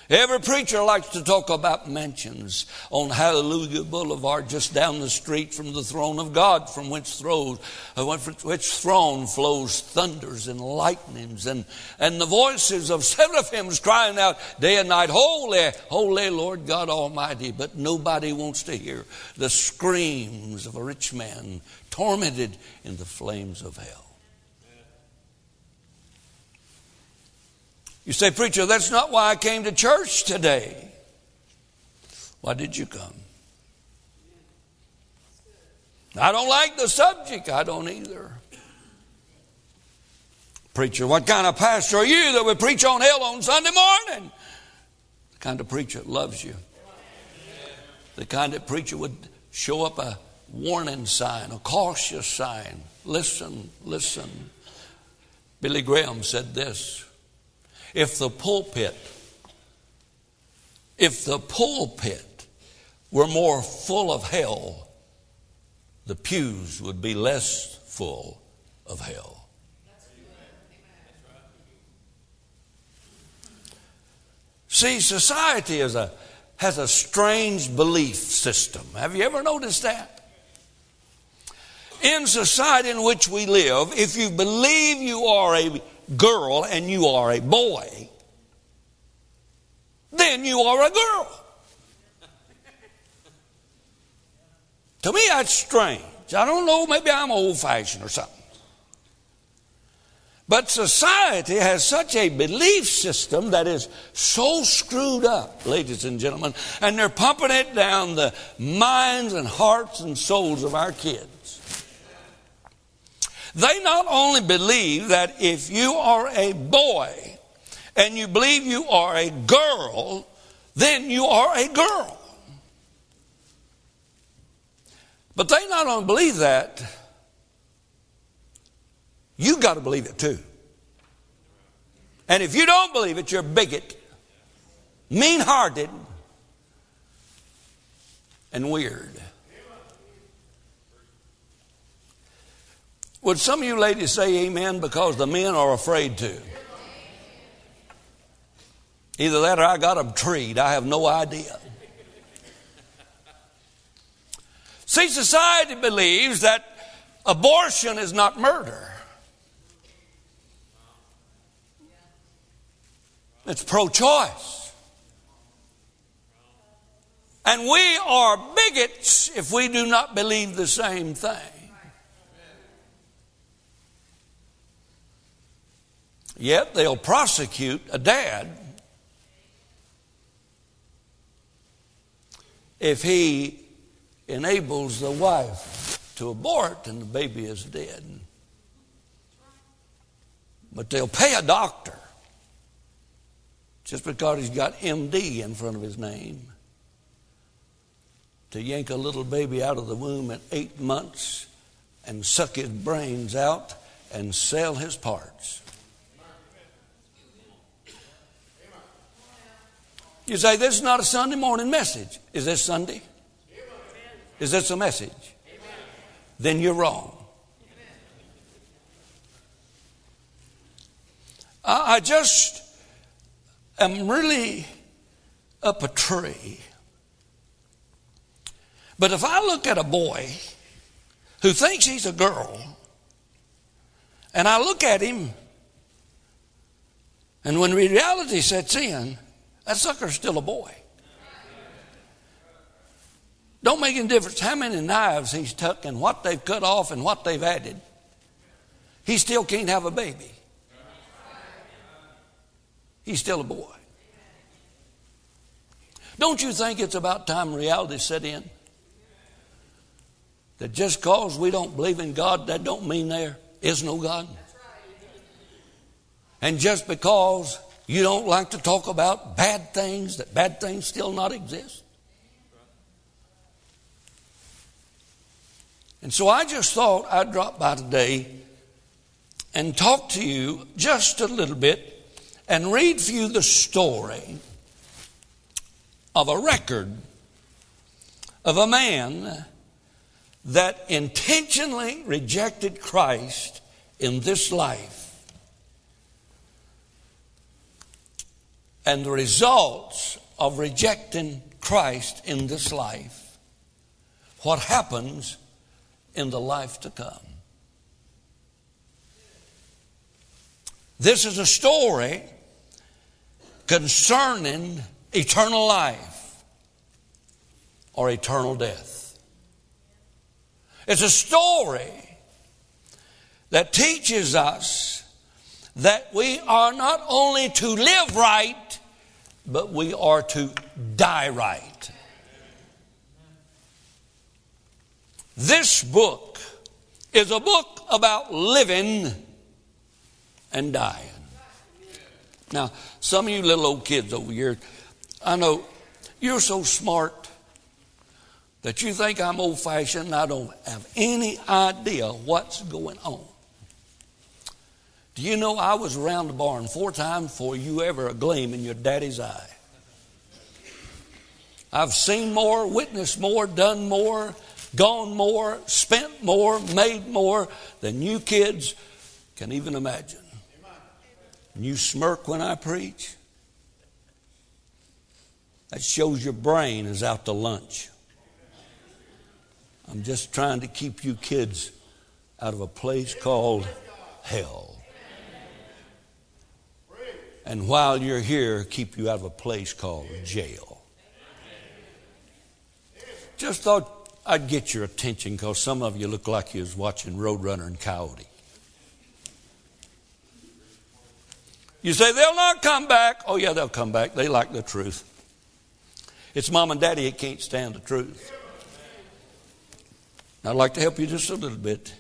Every 0.09 0.41
preacher 0.41 0.83
likes 0.83 1.11
to 1.11 1.23
talk 1.23 1.51
about 1.51 1.89
mansions 1.89 2.67
on 2.91 3.11
Hallelujah 3.11 3.85
Boulevard, 3.85 4.49
just 4.49 4.75
down 4.75 4.99
the 4.99 5.09
street 5.09 5.55
from 5.55 5.73
the 5.73 5.85
throne 5.85 6.19
of 6.19 6.33
God, 6.33 6.69
from 6.69 6.91
which, 6.91 7.07
throws, 7.07 7.61
uh, 7.97 8.05
which 8.43 8.73
throne 8.73 9.29
flows 9.29 9.81
thunders 9.81 10.49
and 10.49 10.61
lightnings, 10.61 11.47
and, 11.47 11.65
and 12.01 12.21
the 12.21 12.27
voices 12.27 12.91
of 12.91 13.05
seraphims 13.05 13.79
crying 13.79 14.19
out 14.19 14.37
day 14.59 14.79
and 14.79 14.89
night, 14.89 15.11
Holy, 15.11 15.71
holy 15.89 16.29
Lord 16.29 16.67
God 16.67 16.91
Almighty. 16.91 17.53
But 17.53 17.77
nobody 17.77 18.33
wants 18.33 18.65
to 18.65 18.77
hear 18.77 19.05
the 19.37 19.49
screams 19.49 20.67
of 20.67 20.75
a 20.75 20.83
rich 20.83 21.13
man 21.13 21.61
tormented 21.91 22.57
in 22.85 22.97
the 22.97 23.05
flames 23.05 23.63
of 23.63 23.77
hell. 23.77 24.07
You 28.05 28.13
say, 28.13 28.31
Preacher, 28.31 28.67
that's 28.67 28.91
not 28.91 29.13
why 29.13 29.31
I 29.31 29.37
came 29.37 29.65
to 29.65 29.73
church 29.73 30.25
today. 30.25 30.91
Why 32.41 32.55
did 32.55 32.77
you 32.77 32.87
come? 32.87 33.15
I 36.19 36.33
don't 36.33 36.49
like 36.49 36.77
the 36.77 36.89
subject. 36.89 37.49
I 37.49 37.63
don't 37.63 37.89
either. 37.89 38.33
Preacher, 40.75 41.07
what 41.07 41.27
kind 41.27 41.47
of 41.47 41.57
pastor 41.57 41.99
are 41.99 42.07
you 42.07 42.33
that 42.33 42.45
would 42.45 42.59
preach 42.59 42.85
on 42.85 43.01
hell 43.01 43.23
on 43.23 43.43
Sunday 43.43 43.71
morning? 43.71 44.31
The 45.33 45.39
kind 45.39 45.61
of 45.61 45.69
preacher 45.69 45.99
that 45.99 46.09
loves 46.09 46.43
you. 46.43 46.55
The 48.17 48.25
kind 48.25 48.55
of 48.55 48.67
preacher 48.67 48.97
would 48.97 49.17
show 49.51 49.85
up 49.85 49.99
a 49.99 50.19
warning 50.53 51.07
sign, 51.07 51.51
a 51.53 51.59
cautious 51.59 52.27
sign. 52.27 52.83
Listen, 53.05 53.71
listen. 53.85 54.51
Billy 55.61 55.83
Graham 55.83 56.23
said 56.23 56.55
this 56.55 57.05
if 57.95 58.19
the 58.19 58.31
pulpit, 58.31 58.97
if 60.97 61.25
the 61.25 61.39
pulpit 61.39 62.47
were 63.11 63.27
more 63.27 63.63
full 63.63 64.13
of 64.13 64.29
hell, 64.31 64.89
the 66.07 66.15
pews 66.15 66.81
would 66.81 67.03
be 67.03 67.15
less 67.15 67.77
full 67.87 68.41
of 68.87 69.01
hell. 69.01 69.49
See, 74.69 75.01
society 75.01 75.81
is 75.81 75.97
a, 75.97 76.13
has 76.57 76.79
a 76.79 76.87
strange 76.87 77.75
belief 77.75 78.15
system. 78.15 78.87
Have 78.97 79.17
you 79.17 79.25
ever 79.25 79.43
noticed 79.43 79.83
that? 79.83 80.10
In 82.03 82.27
society 82.27 82.91
in 82.91 83.03
which 83.03 83.29
we 83.29 83.47
live, 83.47 83.93
if 83.97 84.17
you 84.17 84.31
believe 84.31 84.99
you 84.99 85.25
are 85.27 85.55
a 85.55 85.83
girl 86.17 86.65
and 86.65 86.91
you 86.91 87.07
are 87.07 87.33
a 87.33 87.41
boy, 87.41 88.09
then 90.13 90.45
you 90.45 90.61
are 90.61 90.87
a 90.87 90.91
girl. 90.91 91.45
To 95.03 95.13
me, 95.13 95.21
that's 95.29 95.53
strange. 95.53 96.03
I 96.37 96.45
don't 96.45 96.67
know, 96.67 96.87
maybe 96.87 97.11
I'm 97.11 97.31
old 97.31 97.59
fashioned 97.59 98.05
or 98.05 98.09
something. 98.09 98.37
But 100.51 100.69
society 100.69 101.55
has 101.55 101.85
such 101.85 102.17
a 102.17 102.29
belief 102.29 102.89
system 102.89 103.53
that 103.53 103.69
is 103.69 103.89
so 104.13 104.65
screwed 104.65 105.25
up, 105.25 105.65
ladies 105.65 106.05
and 106.05 106.19
gentlemen, 106.19 106.55
and 106.81 106.99
they're 106.99 107.09
pumping 107.09 107.53
it 107.53 107.73
down 107.73 108.17
the 108.17 108.35
minds 108.59 109.33
and 109.33 109.47
hearts 109.47 110.01
and 110.01 110.19
souls 110.19 110.65
of 110.65 110.75
our 110.75 110.91
kids. 110.91 111.29
They 113.55 113.83
not 113.83 114.07
only 114.09 114.41
believe 114.41 115.09
that 115.09 115.37
if 115.41 115.71
you 115.71 115.95
are 115.95 116.29
a 116.29 116.53
boy 116.53 117.39
and 117.97 118.17
you 118.17 118.29
believe 118.29 118.65
you 118.65 118.85
are 118.89 119.17
a 119.17 119.31
girl, 119.31 120.27
then 120.77 121.11
you 121.11 121.25
are 121.25 121.57
a 121.57 121.69
girl. 121.69 122.19
But 125.35 125.49
they 125.49 125.69
not 125.69 125.87
only 125.87 126.07
believe 126.07 126.37
that, 126.39 126.83
you 129.37 129.59
got 129.59 129.75
to 129.75 129.81
believe 129.81 130.07
it 130.07 130.19
too. 130.19 130.39
And 132.29 132.43
if 132.43 132.55
you 132.55 132.67
don't 132.67 132.93
believe 132.93 133.19
it, 133.19 133.33
you're 133.33 133.41
a 133.41 133.45
bigot, 133.45 133.99
mean 135.09 135.41
hearted, 135.41 135.91
and 138.53 138.71
weird. 138.71 139.11
Would 143.23 143.39
some 143.39 143.61
of 143.61 143.67
you 143.67 143.79
ladies 143.79 144.13
say 144.13 144.47
amen 144.47 144.81
because 144.81 145.17
the 145.17 145.27
men 145.27 145.55
are 145.55 145.75
afraid 145.75 146.19
to? 146.19 146.41
Either 149.19 149.43
that 149.43 149.59
or 149.59 149.65
I 149.65 149.77
got 149.77 149.95
them 149.95 150.15
treed. 150.15 150.59
I 150.59 150.73
have 150.73 150.87
no 150.87 151.07
idea. 151.07 151.59
See, 154.87 155.09
society 155.09 155.75
believes 155.75 156.41
that 156.41 156.65
abortion 157.27 157.99
is 157.99 158.15
not 158.15 158.41
murder. 158.41 158.91
It's 163.47 163.63
pro 163.63 163.89
choice. 163.89 164.73
And 167.45 167.63
we 167.63 167.99
are 168.07 168.39
bigots 168.57 169.31
if 169.37 169.53
we 169.53 169.69
do 169.69 169.87
not 169.87 170.15
believe 170.15 170.57
the 170.57 170.67
same 170.67 171.15
thing. 171.15 171.60
Yet 176.41 176.73
they'll 176.73 176.97
prosecute 176.97 177.83
a 177.93 177.99
dad 177.99 178.49
if 182.81 183.03
he 183.03 183.63
enables 184.27 185.01
the 185.01 185.11
wife 185.11 186.15
to 186.17 186.31
abort 186.31 186.87
and 186.87 187.03
the 187.03 187.05
baby 187.05 187.45
is 187.45 187.63
dead. 187.65 188.03
But 190.73 190.89
they'll 190.89 191.09
pay 191.09 191.35
a 191.35 191.43
doctor 191.43 191.99
just 193.85 194.07
because 194.07 194.39
he's 194.39 194.49
got 194.49 194.79
MD 194.79 195.45
in 195.45 195.55
front 195.55 195.77
of 195.77 195.83
his 195.83 195.99
name 195.99 196.41
to 198.53 198.63
yank 198.63 198.89
a 198.89 198.97
little 198.97 199.25
baby 199.25 199.63
out 199.63 199.77
of 199.77 199.89
the 199.89 199.95
womb 199.95 200.31
at 200.31 200.41
eight 200.53 200.81
months 200.81 201.49
and 202.07 202.25
suck 202.25 202.55
his 202.55 202.71
brains 202.71 203.37
out 203.37 203.75
and 204.11 204.35
sell 204.35 204.75
his 204.75 204.97
parts. 204.97 205.61
You 210.31 210.37
say, 210.37 210.55
This 210.55 210.77
is 210.77 210.83
not 210.83 211.01
a 211.01 211.05
Sunday 211.05 211.35
morning 211.35 211.71
message. 211.71 212.21
Is 212.33 212.45
this 212.45 212.63
Sunday? 212.63 213.03
Is 214.39 214.53
this 214.53 214.71
a 214.71 214.77
message? 214.77 215.35
Then 216.39 216.61
you're 216.61 216.73
wrong. 216.73 217.17
I 221.65 221.99
just 221.99 222.63
am 223.81 224.09
really 224.09 224.67
up 225.65 225.83
a 225.83 225.89
tree. 225.89 226.61
But 229.01 229.11
if 229.11 229.25
I 229.25 229.41
look 229.41 229.67
at 229.67 229.79
a 229.79 229.85
boy 229.85 230.29
who 231.43 231.51
thinks 231.51 231.87
he's 231.87 232.07
a 232.07 232.13
girl, 232.13 232.77
and 234.33 234.47
I 234.47 234.61
look 234.61 234.85
at 234.85 235.01
him, 235.01 235.31
and 237.43 237.59
when 237.59 237.75
reality 237.75 238.43
sets 238.43 238.77
in, 238.77 239.19
that 239.65 239.77
sucker's 239.77 240.15
still 240.15 240.39
a 240.39 240.43
boy. 240.43 240.75
Don't 243.63 243.81
make 243.81 243.97
any 243.97 244.09
difference 244.09 244.41
how 244.41 244.55
many 244.55 244.81
knives 244.81 245.33
he's 245.33 245.53
took 245.53 245.85
and 245.85 246.01
what 246.01 246.25
they've 246.25 246.43
cut 246.43 246.63
off 246.63 246.91
and 246.91 247.05
what 247.05 247.25
they've 247.25 247.43
added. 247.43 247.81
He 249.05 249.19
still 249.19 249.45
can't 249.45 249.69
have 249.69 249.85
a 249.85 249.91
baby. 249.91 250.33
He's 253.03 253.21
still 253.21 253.41
a 253.41 253.45
boy. 253.45 253.75
Don't 256.19 256.43
you 256.43 256.53
think 256.53 256.81
it's 256.81 256.95
about 256.95 257.27
time 257.27 257.55
reality 257.55 257.99
set 257.99 258.25
in? 258.25 258.49
That 260.59 260.73
just 260.73 261.01
because 261.01 261.39
we 261.39 261.51
don't 261.51 261.75
believe 261.75 262.01
in 262.01 262.13
God, 262.13 262.49
that 262.49 262.63
don't 262.63 262.87
mean 262.87 263.09
there 263.09 263.39
is 263.63 263.83
no 263.83 263.97
God. 263.97 264.29
And 266.43 266.59
just 266.59 266.87
because 266.87 267.59
you 267.91 268.05
don't 268.05 268.29
like 268.29 268.51
to 268.51 268.59
talk 268.59 268.87
about 268.87 269.37
bad 269.37 269.75
things, 269.75 270.19
that 270.19 270.33
bad 270.33 270.61
things 270.61 270.87
still 270.87 271.11
not 271.13 271.33
exist. 271.33 271.83
And 276.01 276.15
so 276.15 276.29
I 276.29 276.45
just 276.45 276.73
thought 276.73 277.07
I'd 277.11 277.33
drop 277.33 277.59
by 277.59 277.75
today 277.75 278.29
and 279.55 279.77
talk 279.77 280.11
to 280.11 280.25
you 280.25 280.69
just 280.77 281.21
a 281.21 281.27
little 281.27 281.57
bit 281.57 282.01
and 282.47 282.73
read 282.73 283.01
for 283.01 283.11
you 283.11 283.27
the 283.27 283.43
story 283.43 284.39
of 286.15 286.29
a 286.29 286.39
record 286.39 286.97
of 288.45 288.57
a 288.57 288.69
man 288.69 289.45
that 290.45 290.85
intentionally 290.89 292.05
rejected 292.07 292.81
Christ 292.81 293.61
in 293.99 294.21
this 294.21 294.53
life. 294.53 295.00
And 298.87 299.05
the 299.05 299.11
results 299.11 300.19
of 300.39 300.59
rejecting 300.59 301.43
Christ 301.61 302.23
in 302.25 302.47
this 302.47 302.73
life. 302.73 303.39
What 304.43 304.59
happens 304.61 305.37
in 306.15 306.31
the 306.31 306.41
life 306.41 306.81
to 306.81 306.91
come. 306.91 307.21
This 310.99 311.25
is 311.25 311.39
a 311.39 311.47
story 311.47 312.23
concerning 313.67 314.83
eternal 315.13 315.67
life 315.67 316.45
or 317.95 318.11
eternal 318.11 318.55
death. 318.55 319.19
It's 320.87 321.03
a 321.03 321.09
story 321.11 321.93
that 323.51 323.73
teaches 323.73 324.35
us 324.35 325.05
that 325.77 326.13
we 326.13 326.39
are 326.41 326.73
not 326.73 327.03
only 327.09 327.49
to 327.49 327.69
live 327.69 328.17
right, 328.17 328.70
but 329.51 329.73
we 329.73 329.93
are 329.95 330.23
to 330.23 330.51
die 330.97 331.29
right. 331.29 331.91
This 335.37 335.83
book 335.83 336.39
is 337.13 337.31
a 337.31 337.41
book 337.41 337.85
about 337.91 338.33
living 338.33 339.11
and 340.53 340.73
dying. 340.73 341.09
Now, 342.53 342.71
some 343.01 343.27
of 343.27 343.33
you 343.33 343.43
little 343.43 343.67
old 343.67 343.85
kids 343.85 344.13
over 344.13 344.33
here, 344.33 344.59
I 345.25 345.37
know 345.37 345.65
you're 346.21 346.41
so 346.41 346.63
smart 346.63 347.29
that 348.63 348.83
you 348.83 348.93
think 348.93 349.21
I'm 349.21 349.41
old 349.41 349.59
fashioned 349.59 350.07
and 350.07 350.15
I 350.15 350.27
don't 350.27 350.51
have 350.67 350.87
any 350.97 351.39
idea 351.49 352.09
what's 352.09 352.63
going 352.63 352.99
on. 352.99 353.25
Do 355.21 355.27
you 355.27 355.37
know 355.37 355.59
I 355.59 355.75
was 355.75 355.99
around 355.99 356.29
the 356.29 356.33
barn 356.33 356.67
four 356.67 356.93
times 356.93 357.31
before 357.31 357.55
you 357.55 357.83
ever 357.83 358.09
a 358.09 358.15
gleam 358.15 358.55
in 358.55 358.65
your 358.65 358.73
daddy's 358.73 359.21
eye? 359.21 359.51
I've 361.71 361.93
seen 361.93 362.33
more, 362.33 362.67
witnessed 362.67 363.21
more, 363.21 363.47
done 363.47 363.87
more 363.87 364.35
gone 364.75 365.17
more, 365.17 365.59
spent 365.67 366.23
more, 366.23 366.61
made 366.75 367.09
more 367.09 367.49
than 367.81 368.03
you 368.03 368.21
kids 368.21 368.75
can 369.37 369.53
even 369.53 369.75
imagine. 369.75 370.21
And 371.55 371.65
you 371.65 371.77
smirk 371.77 372.29
when 372.29 372.41
I 372.41 372.55
preach? 372.55 373.15
That 375.71 375.83
shows 375.83 376.25
your 376.25 376.33
brain 376.33 376.87
is 376.87 377.03
out 377.03 377.25
to 377.27 377.33
lunch. 377.33 377.89
I'm 379.89 380.03
just 380.03 380.33
trying 380.33 380.61
to 380.61 380.69
keep 380.69 381.05
you 381.05 381.15
kids 381.15 381.73
out 382.41 382.55
of 382.55 382.61
a 382.61 382.67
place 382.67 383.15
called 383.15 383.67
hell. 384.23 384.80
And 387.51 387.67
while 387.67 388.01
you're 388.01 388.21
here, 388.21 388.63
keep 388.63 388.97
you 388.97 389.11
out 389.11 389.17
of 389.17 389.25
a 389.25 389.31
place 389.31 389.73
called 389.73 390.07
jail. 390.25 390.81
Just 393.37 393.63
thought 393.63 394.09
I'd 394.25 394.47
get 394.47 394.73
your 394.73 394.85
attention 394.85 395.33
because 395.33 395.59
some 395.59 395.83
of 395.83 395.97
you 395.97 396.07
look 396.07 396.29
like 396.29 396.55
you 396.55 396.61
was 396.61 396.77
watching 396.77 397.17
Roadrunner 397.17 397.67
and 397.67 397.81
Coyote. 397.81 398.29
You 401.83 401.93
say 401.93 402.13
they'll 402.13 402.37
not 402.37 402.63
come 402.63 402.87
back. 402.87 403.23
Oh 403.27 403.35
yeah, 403.35 403.53
they'll 403.53 403.69
come 403.69 403.91
back. 403.91 404.15
They 404.15 404.29
like 404.29 404.53
the 404.53 404.63
truth. 404.63 405.03
It's 406.37 406.53
mom 406.53 406.71
and 406.71 406.81
daddy 406.81 407.11
that 407.11 407.19
can't 407.19 407.41
stand 407.41 407.75
the 407.75 407.81
truth. 407.81 408.31
I'd 410.45 410.55
like 410.55 410.75
to 410.75 410.81
help 410.81 411.01
you 411.01 411.09
just 411.09 411.29
a 411.31 411.35
little 411.35 411.59
bit. 411.59 411.93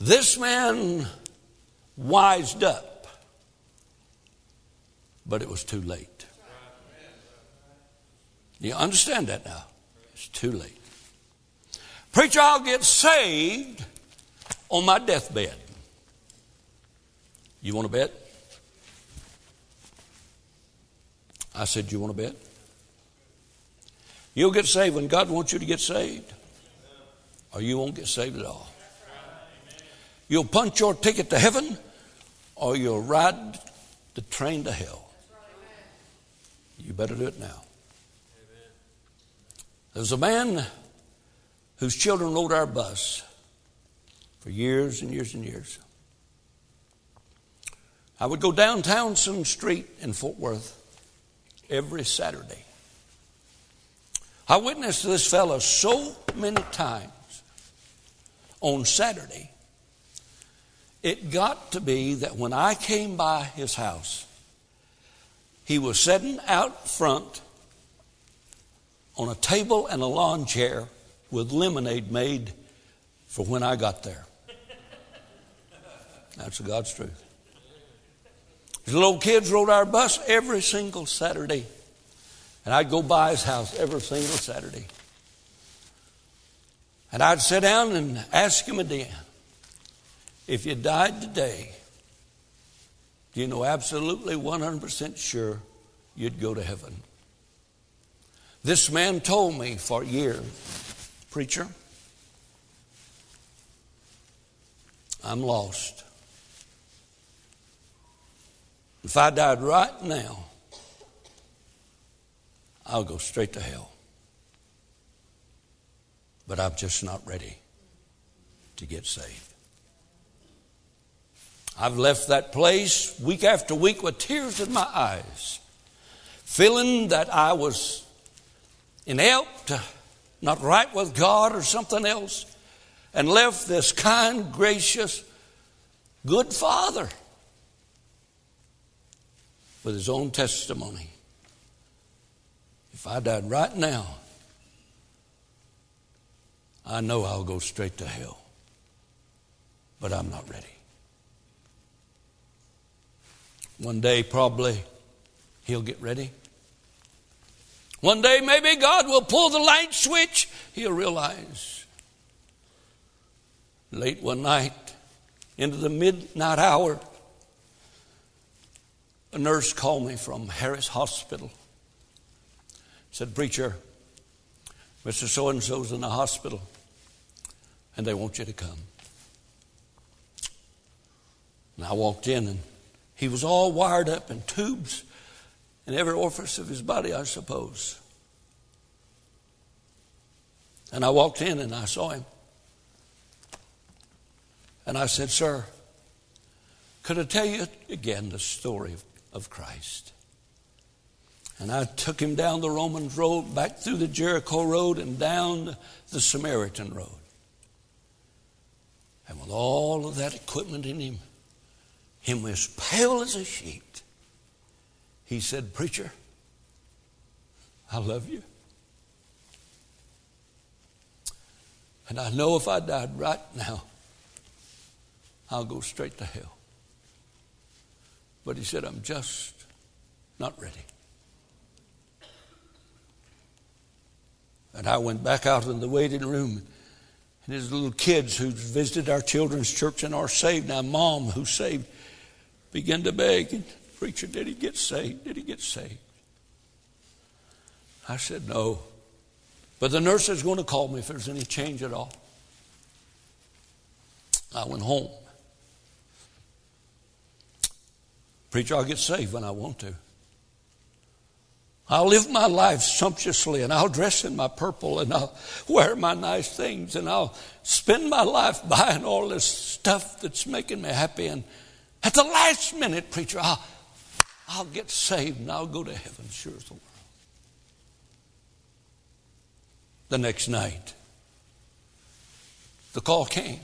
This 0.00 0.36
man 0.36 1.06
wised 1.96 2.64
up, 2.64 2.90
but 5.26 5.42
it 5.42 5.48
was 5.48 5.64
too 5.64 5.80
late. 5.80 6.26
You 8.60 8.74
understand 8.74 9.26
that 9.26 9.44
now? 9.44 9.64
It's 10.12 10.28
too 10.28 10.52
late. 10.52 10.78
Preacher, 12.12 12.40
I'll 12.40 12.60
get 12.60 12.84
saved 12.84 13.84
on 14.68 14.84
my 14.84 14.98
deathbed. 14.98 15.56
You 17.60 17.74
want 17.74 17.86
to 17.86 17.92
bet? 17.92 18.12
I 21.54 21.64
said, 21.64 21.90
You 21.90 22.00
want 22.00 22.16
to 22.16 22.22
bet? 22.22 22.36
You'll 24.34 24.50
get 24.50 24.66
saved 24.66 24.96
when 24.96 25.06
God 25.06 25.30
wants 25.30 25.52
you 25.52 25.58
to 25.58 25.64
get 25.64 25.80
saved, 25.80 26.32
or 27.52 27.60
you 27.62 27.78
won't 27.78 27.94
get 27.94 28.08
saved 28.08 28.36
at 28.38 28.44
all. 28.44 28.68
You'll 30.28 30.44
punch 30.44 30.80
your 30.80 30.94
ticket 30.94 31.30
to 31.30 31.38
heaven, 31.38 31.78
or 32.56 32.76
you'll 32.76 33.02
ride 33.02 33.58
the 34.14 34.22
train 34.22 34.64
to 34.64 34.72
hell. 34.72 35.03
You 36.84 36.92
better 36.92 37.14
do 37.14 37.26
it 37.26 37.40
now. 37.40 37.62
There's 39.94 40.12
a 40.12 40.18
man 40.18 40.64
whose 41.78 41.96
children 41.96 42.34
rode 42.34 42.52
our 42.52 42.66
bus 42.66 43.22
for 44.40 44.50
years 44.50 45.00
and 45.00 45.10
years 45.10 45.34
and 45.34 45.44
years. 45.44 45.78
I 48.20 48.26
would 48.26 48.40
go 48.40 48.52
downtown 48.52 49.16
some 49.16 49.44
street 49.44 49.88
in 50.00 50.12
Fort 50.12 50.38
Worth 50.38 50.78
every 51.70 52.04
Saturday. 52.04 52.64
I 54.46 54.58
witnessed 54.58 55.04
this 55.04 55.28
fellow 55.28 55.58
so 55.60 56.14
many 56.34 56.62
times 56.70 57.42
on 58.60 58.84
Saturday. 58.84 59.50
It 61.02 61.30
got 61.30 61.72
to 61.72 61.80
be 61.80 62.14
that 62.16 62.36
when 62.36 62.52
I 62.52 62.74
came 62.74 63.16
by 63.16 63.44
his 63.44 63.74
house, 63.74 64.26
he 65.64 65.78
was 65.78 65.98
sitting 65.98 66.38
out 66.46 66.88
front 66.88 67.40
on 69.16 69.28
a 69.28 69.34
table 69.34 69.86
and 69.86 70.02
a 70.02 70.06
lawn 70.06 70.44
chair 70.46 70.84
with 71.30 71.52
lemonade 71.52 72.10
made 72.10 72.52
for 73.26 73.44
when 73.44 73.62
I 73.62 73.76
got 73.76 74.02
there. 74.02 74.26
That's 76.36 76.60
God's 76.60 76.92
truth. 76.92 77.22
His 78.84 78.94
little 78.94 79.18
kids 79.18 79.50
rode 79.50 79.70
our 79.70 79.84
bus 79.84 80.18
every 80.26 80.60
single 80.60 81.06
Saturday. 81.06 81.64
And 82.64 82.74
I'd 82.74 82.90
go 82.90 83.02
by 83.02 83.30
his 83.30 83.42
house 83.42 83.78
every 83.78 84.00
single 84.00 84.36
Saturday. 84.36 84.86
And 87.12 87.22
I'd 87.22 87.40
sit 87.40 87.60
down 87.60 87.92
and 87.92 88.24
ask 88.32 88.66
him 88.66 88.78
again 88.78 89.14
if 90.46 90.66
you 90.66 90.74
died 90.74 91.22
today, 91.22 91.72
do 93.34 93.40
you 93.40 93.48
know 93.48 93.64
absolutely 93.64 94.36
100% 94.36 95.16
sure 95.16 95.60
you'd 96.14 96.40
go 96.40 96.54
to 96.54 96.62
heaven? 96.62 96.94
This 98.62 98.90
man 98.90 99.20
told 99.20 99.58
me 99.58 99.74
for 99.74 100.04
years, 100.04 100.40
preacher, 101.30 101.66
I'm 105.24 105.42
lost. 105.42 106.04
If 109.02 109.16
I 109.16 109.30
died 109.30 109.60
right 109.62 110.02
now, 110.02 110.44
I'll 112.86 113.04
go 113.04 113.18
straight 113.18 113.52
to 113.54 113.60
hell. 113.60 113.90
But 116.46 116.60
I'm 116.60 116.76
just 116.76 117.02
not 117.02 117.26
ready 117.26 117.58
to 118.76 118.86
get 118.86 119.06
saved. 119.06 119.43
I've 121.78 121.98
left 121.98 122.28
that 122.28 122.52
place 122.52 123.18
week 123.18 123.42
after 123.42 123.74
week 123.74 124.02
with 124.02 124.18
tears 124.18 124.60
in 124.60 124.72
my 124.72 124.88
eyes, 124.94 125.58
feeling 126.44 127.08
that 127.08 127.32
I 127.34 127.54
was 127.54 128.06
inept, 129.06 129.72
not 130.40 130.62
right 130.62 130.92
with 130.94 131.14
God 131.14 131.54
or 131.54 131.62
something 131.62 132.06
else, 132.06 132.46
and 133.12 133.28
left 133.28 133.66
this 133.66 133.92
kind, 133.92 134.52
gracious, 134.52 135.24
good 136.24 136.52
Father 136.52 137.08
with 139.82 139.94
his 139.94 140.08
own 140.08 140.30
testimony. 140.30 141.10
If 142.92 143.06
I 143.06 143.20
died 143.20 143.50
right 143.50 143.76
now, 143.76 144.06
I 146.86 147.00
know 147.00 147.24
I'll 147.24 147.44
go 147.44 147.58
straight 147.58 147.96
to 147.98 148.06
hell. 148.06 148.38
But 150.00 150.12
I'm 150.12 150.30
not 150.30 150.48
ready. 150.50 150.73
One 153.84 154.00
day, 154.00 154.22
probably, 154.22 154.82
he'll 155.64 155.82
get 155.82 156.00
ready. 156.00 156.30
One 158.00 158.22
day, 158.22 158.40
maybe 158.40 158.80
God 158.80 159.06
will 159.06 159.20
pull 159.20 159.50
the 159.50 159.58
light 159.58 159.92
switch. 159.92 160.48
He'll 160.72 160.90
realize. 160.90 161.84
Late 163.90 164.22
one 164.22 164.40
night, 164.40 164.72
into 165.58 165.76
the 165.76 165.90
midnight 165.90 166.58
hour, 166.58 166.98
a 169.34 169.38
nurse 169.38 169.74
called 169.74 170.06
me 170.06 170.16
from 170.16 170.48
Harris 170.48 170.88
Hospital. 170.88 171.52
Said, 173.10 173.34
Preacher, 173.34 173.76
Mr. 175.04 175.26
So 175.26 175.50
and 175.50 175.62
so's 175.62 175.92
in 175.92 176.00
the 176.00 176.08
hospital, 176.08 176.62
and 177.98 178.06
they 178.06 178.14
want 178.14 178.38
you 178.38 178.46
to 178.46 178.54
come. 178.54 178.78
And 181.76 181.84
I 181.84 181.92
walked 181.92 182.28
in, 182.28 182.48
and 182.48 182.60
he 183.14 183.28
was 183.28 183.44
all 183.44 183.72
wired 183.72 184.08
up 184.08 184.30
in 184.30 184.42
tubes 184.42 185.04
in 185.86 185.94
every 185.94 186.12
orifice 186.12 186.58
of 186.58 186.68
his 186.68 186.82
body, 186.82 187.12
I 187.12 187.24
suppose. 187.24 188.00
And 190.92 191.04
I 191.04 191.10
walked 191.10 191.42
in 191.42 191.58
and 191.58 191.74
I 191.74 191.84
saw 191.84 192.10
him. 192.10 192.24
And 194.86 194.98
I 194.98 195.06
said, 195.06 195.30
Sir, 195.30 195.64
could 197.02 197.18
I 197.18 197.24
tell 197.24 197.46
you 197.46 197.66
again 197.88 198.30
the 198.30 198.38
story 198.38 198.94
of 199.34 199.50
Christ. 199.50 200.12
And 201.58 201.70
I 201.70 201.84
took 201.84 202.20
him 202.20 202.34
down 202.34 202.60
the 202.60 202.70
Roman 202.70 203.08
road, 203.10 203.54
back 203.54 203.78
through 203.78 203.96
the 203.96 204.08
Jericho 204.08 204.64
road, 204.64 204.98
and 204.98 205.18
down 205.18 205.76
the 206.10 206.20
Samaritan 206.20 206.94
road. 206.94 207.08
And 209.28 209.40
with 209.40 209.50
all 209.50 210.06
of 210.06 210.16
that 210.16 210.34
equipment 210.34 210.86
in 210.86 211.00
him, 211.00 211.18
him 212.24 212.46
as 212.46 212.68
pale 212.68 213.20
as 213.20 213.36
a 213.36 213.44
sheet, 213.44 214.02
he 215.26 215.40
said, 215.40 215.74
Preacher, 215.74 216.10
I 217.92 217.98
love 217.98 218.28
you. 218.28 218.42
And 222.08 222.18
I 222.18 222.30
know 222.30 222.56
if 222.56 222.66
I 222.66 222.80
died 222.80 223.18
right 223.18 223.40
now, 223.54 223.82
I'll 225.50 225.66
go 225.66 225.80
straight 225.80 226.16
to 226.18 226.24
hell. 226.24 226.56
But 228.46 228.56
he 228.56 228.64
said, 228.64 228.84
I'm 228.84 229.02
just 229.02 229.54
not 230.38 230.58
ready. 230.58 230.74
And 234.72 234.86
I 234.86 234.96
went 234.96 235.22
back 235.22 235.44
out 235.44 235.66
in 235.66 235.80
the 235.80 235.88
waiting 235.88 236.26
room, 236.26 236.62
and 237.44 237.54
his 237.54 237.70
little 237.70 237.92
kids 237.92 238.38
who 238.38 238.50
visited 238.50 239.10
our 239.10 239.20
children's 239.20 239.70
church 239.70 240.02
and 240.02 240.14
are 240.14 240.28
saved 240.28 240.68
now, 240.68 240.80
mom 240.80 241.24
who's 241.24 241.50
saved, 241.50 241.86
began 242.74 243.04
to 243.04 243.12
beg, 243.12 243.52
and 243.52 243.64
preacher, 244.00 244.26
did 244.26 244.48
he 244.48 244.52
get 244.52 244.76
saved? 244.76 245.24
Did 245.24 245.36
he 245.36 245.42
get 245.42 245.60
saved? 245.60 245.96
I 248.08 248.16
said, 248.16 248.48
no, 248.48 248.80
But 249.78 249.92
the 249.92 250.00
nurse 250.00 250.28
is 250.28 250.42
going 250.42 250.58
to 250.58 250.64
call 250.64 250.88
me 250.88 250.98
if 250.98 251.06
there's 251.06 251.28
any 251.28 251.44
change 251.44 251.84
at 251.84 251.92
all. 251.92 252.12
I 254.54 254.66
went 254.66 254.82
home. 254.82 255.08
Preacher, 258.50 258.74
I'll 258.74 258.84
get 258.84 258.98
saved 258.98 259.32
when 259.32 259.44
I 259.44 259.52
want 259.52 259.78
to. 259.80 259.94
I'll 261.88 262.06
live 262.06 262.28
my 262.28 262.46
life 262.46 262.82
sumptuously 262.82 263.62
and 263.62 263.72
I'll 263.72 263.88
dress 263.88 264.24
in 264.24 264.34
my 264.34 264.48
purple 264.48 264.98
and 264.98 265.12
I'll 265.12 265.36
wear 265.68 265.94
my 265.94 266.14
nice 266.14 266.56
things 266.56 266.96
and 266.96 267.08
I'll 267.08 267.36
spend 267.62 268.10
my 268.10 268.22
life 268.22 268.60
buying 268.68 269.04
all 269.04 269.28
this 269.28 269.44
stuff 269.44 270.20
that's 270.20 270.46
making 270.46 270.82
me 270.82 270.88
happy. 270.88 271.26
And 271.26 271.44
at 272.04 272.14
the 272.14 272.22
last 272.22 272.74
minute, 272.76 273.10
preacher, 273.10 273.38
I'll, 273.40 273.62
I'll 274.48 274.64
get 274.66 274.90
saved 274.90 275.40
and 275.40 275.50
I'll 275.50 275.66
go 275.66 275.82
to 275.82 275.92
heaven, 275.92 276.26
sure 276.30 276.52
as 276.56 276.64
the 276.64 276.74
world. 276.74 276.82
The 280.10 280.18
next 280.18 280.48
night, 280.48 280.94
the 282.92 283.00
call 283.00 283.24
came. 283.24 283.60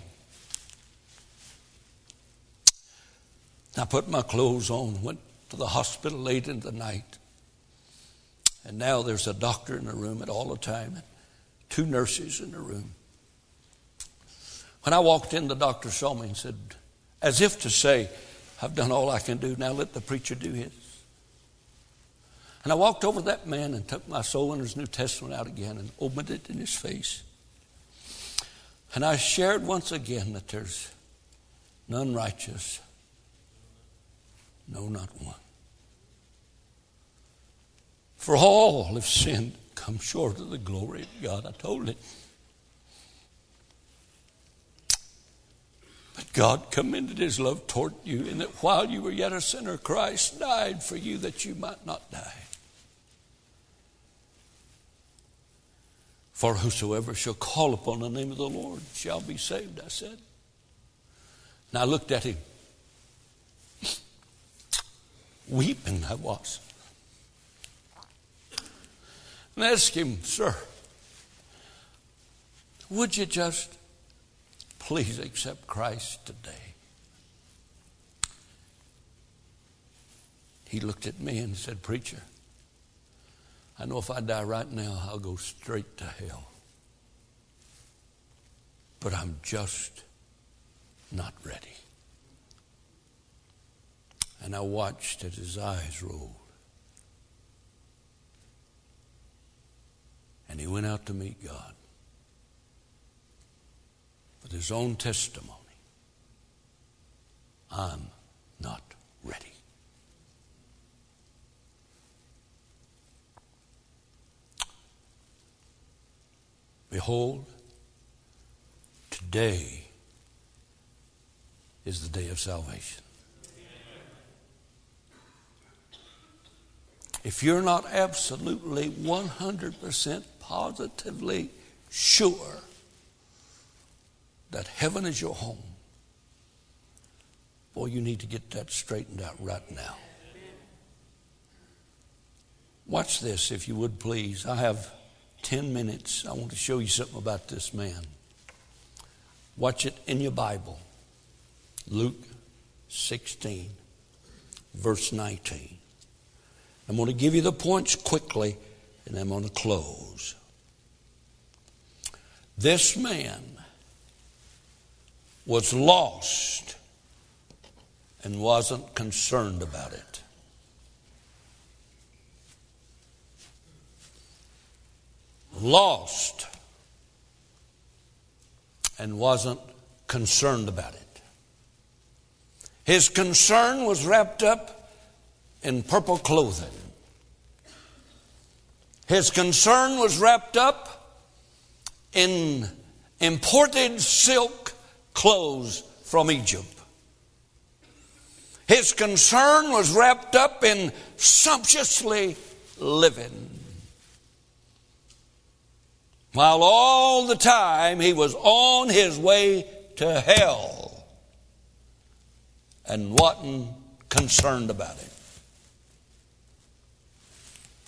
I 3.76 3.84
put 3.84 4.08
my 4.08 4.22
clothes 4.22 4.70
on, 4.70 5.02
went 5.02 5.20
to 5.50 5.56
the 5.56 5.66
hospital 5.66 6.18
late 6.18 6.48
in 6.48 6.60
the 6.60 6.72
night. 6.72 7.18
And 8.64 8.78
now 8.78 9.02
there's 9.02 9.26
a 9.26 9.34
doctor 9.34 9.76
in 9.76 9.84
the 9.84 9.94
room 9.94 10.22
at 10.22 10.28
all 10.28 10.46
the 10.46 10.58
time, 10.58 10.94
and 10.94 11.02
two 11.68 11.86
nurses 11.86 12.40
in 12.40 12.52
the 12.52 12.58
room. 12.58 12.94
When 14.82 14.92
I 14.92 14.98
walked 14.98 15.34
in, 15.34 15.48
the 15.48 15.54
doctor 15.54 15.90
saw 15.90 16.14
me 16.14 16.28
and 16.28 16.36
said, 16.36 16.56
as 17.22 17.40
if 17.40 17.60
to 17.62 17.70
say, 17.70 18.08
I've 18.62 18.74
done 18.74 18.92
all 18.92 19.10
I 19.10 19.18
can 19.18 19.38
do, 19.38 19.56
now 19.56 19.72
let 19.72 19.92
the 19.92 20.00
preacher 20.00 20.34
do 20.34 20.52
his. 20.52 20.70
And 22.62 22.72
I 22.72 22.74
walked 22.74 23.04
over 23.04 23.22
that 23.22 23.46
man 23.46 23.72
and 23.72 23.86
took 23.88 24.06
my 24.06 24.20
soul 24.20 24.52
in 24.52 24.60
his 24.60 24.76
New 24.76 24.86
Testament 24.86 25.32
out 25.32 25.46
again 25.46 25.78
and 25.78 25.90
opened 25.98 26.30
it 26.30 26.50
in 26.50 26.58
his 26.58 26.74
face. 26.74 27.22
And 28.94 29.04
I 29.04 29.16
shared 29.16 29.66
once 29.66 29.92
again 29.92 30.34
that 30.34 30.48
there's 30.48 30.90
none 31.88 32.12
righteous, 32.12 32.80
no, 34.68 34.88
not 34.88 35.08
one. 35.22 35.34
For 38.16 38.36
all 38.36 38.84
have 38.94 39.06
sinned, 39.06 39.54
come 39.74 39.98
short 39.98 40.38
of 40.38 40.50
the 40.50 40.58
glory 40.58 41.02
of 41.02 41.22
God. 41.22 41.46
I 41.46 41.52
told 41.52 41.88
it. 41.88 41.96
But 46.20 46.32
God 46.34 46.70
commended 46.70 47.16
his 47.16 47.40
love 47.40 47.66
toward 47.66 47.94
you 48.04 48.24
in 48.24 48.38
that 48.38 48.62
while 48.62 48.84
you 48.84 49.00
were 49.00 49.10
yet 49.10 49.32
a 49.32 49.40
sinner, 49.40 49.78
Christ 49.78 50.38
died 50.38 50.82
for 50.82 50.96
you 50.96 51.16
that 51.16 51.46
you 51.46 51.54
might 51.54 51.86
not 51.86 52.10
die. 52.10 52.34
For 56.34 56.54
whosoever 56.54 57.14
shall 57.14 57.32
call 57.32 57.72
upon 57.72 58.00
the 58.00 58.10
name 58.10 58.30
of 58.30 58.36
the 58.36 58.50
Lord 58.50 58.82
shall 58.94 59.22
be 59.22 59.38
saved, 59.38 59.80
I 59.82 59.88
said. 59.88 60.18
And 61.72 61.78
I 61.78 61.84
looked 61.84 62.10
at 62.10 62.24
him. 62.24 62.36
Weeping 65.48 66.04
I 66.04 66.16
was 66.16 66.60
and 69.56 69.64
ask 69.64 69.92
him, 69.92 70.22
Sir, 70.22 70.54
would 72.88 73.16
you 73.16 73.26
just 73.26 73.76
please 74.90 75.20
accept 75.20 75.68
Christ 75.68 76.26
today? 76.26 76.74
He 80.68 80.80
looked 80.80 81.06
at 81.06 81.20
me 81.20 81.38
and 81.38 81.56
said, 81.56 81.80
Preacher, 81.80 82.20
I 83.78 83.86
know 83.86 83.98
if 83.98 84.10
I 84.10 84.18
die 84.18 84.42
right 84.42 84.68
now, 84.68 85.00
I'll 85.08 85.20
go 85.20 85.36
straight 85.36 85.96
to 85.98 86.04
hell. 86.06 86.50
But 88.98 89.14
I'm 89.14 89.36
just 89.44 90.02
not 91.12 91.34
ready. 91.44 91.76
And 94.42 94.56
I 94.56 94.60
watched 94.60 95.22
as 95.22 95.36
his 95.36 95.56
eyes 95.56 96.02
rolled. 96.02 96.34
And 100.48 100.58
he 100.58 100.66
went 100.66 100.86
out 100.86 101.06
to 101.06 101.14
meet 101.14 101.44
God 101.44 101.74
with 104.50 104.58
his 104.58 104.70
own 104.72 104.96
testimony 104.96 105.56
I'm 107.72 108.08
not 108.58 108.82
ready. 109.22 109.52
Behold, 116.90 117.46
today 119.10 119.84
is 121.84 122.08
the 122.08 122.18
day 122.18 122.28
of 122.28 122.40
salvation. 122.40 123.04
If 127.22 127.44
you're 127.44 127.62
not 127.62 127.86
absolutely 127.86 128.90
100% 128.90 130.24
positively 130.40 131.50
sure 131.88 132.62
that 134.50 134.66
heaven 134.68 135.06
is 135.06 135.20
your 135.20 135.34
home, 135.34 135.62
boy, 137.74 137.86
you 137.86 138.00
need 138.00 138.20
to 138.20 138.26
get 138.26 138.50
that 138.50 138.70
straightened 138.70 139.22
out 139.22 139.34
right 139.38 139.68
now. 139.70 139.96
Watch 142.86 143.20
this, 143.20 143.52
if 143.52 143.68
you 143.68 143.76
would 143.76 144.00
please. 144.00 144.44
I 144.44 144.56
have 144.56 144.92
10 145.42 145.72
minutes. 145.72 146.26
I 146.26 146.32
want 146.32 146.50
to 146.50 146.56
show 146.56 146.80
you 146.80 146.88
something 146.88 147.18
about 147.18 147.46
this 147.46 147.72
man. 147.72 148.02
Watch 149.56 149.86
it 149.86 149.96
in 150.06 150.20
your 150.20 150.32
Bible. 150.32 150.78
Luke 151.86 152.16
16, 152.88 153.70
verse 154.74 155.12
19. 155.12 155.78
I'm 156.88 156.96
going 156.96 157.06
to 157.06 157.14
give 157.14 157.36
you 157.36 157.42
the 157.42 157.52
points 157.52 157.94
quickly, 157.94 158.56
and 159.06 159.16
I'm 159.16 159.28
going 159.28 159.44
to 159.44 159.50
close. 159.50 160.34
This 162.58 162.96
man 162.96 163.59
was 165.46 165.72
lost 165.72 166.76
and 168.22 168.40
wasn't 168.40 168.94
concerned 168.94 169.62
about 169.62 169.92
it. 169.92 170.22
Lost 175.60 176.46
and 178.98 179.18
wasn't 179.18 179.60
concerned 180.06 180.68
about 180.68 180.94
it. 180.94 181.22
His 182.84 183.08
concern 183.08 183.84
was 183.84 184.04
wrapped 184.04 184.42
up 184.42 184.90
in 185.62 185.82
purple 185.82 186.18
clothing. 186.18 186.68
His 189.06 189.30
concern 189.30 189.98
was 189.98 190.18
wrapped 190.18 190.56
up 190.56 191.18
in 192.12 192.68
imported 193.20 194.00
silk 194.00 194.59
clothes 195.14 195.82
from 196.04 196.30
Egypt. 196.30 196.66
His 198.66 198.92
concern 198.92 199.72
was 199.72 199.90
wrapped 199.90 200.36
up 200.36 200.62
in 200.62 200.92
sumptuously 201.16 202.36
living. 202.78 203.50
While 206.32 206.62
all 206.62 207.26
the 207.26 207.34
time 207.34 207.98
he 207.98 208.12
was 208.12 208.36
on 208.36 208.88
his 208.88 209.18
way 209.18 209.66
to 209.96 210.20
hell 210.20 211.04
and 212.86 213.18
wasn't 213.18 213.70
concerned 214.08 214.70
about 214.70 214.96
it. 214.96 215.12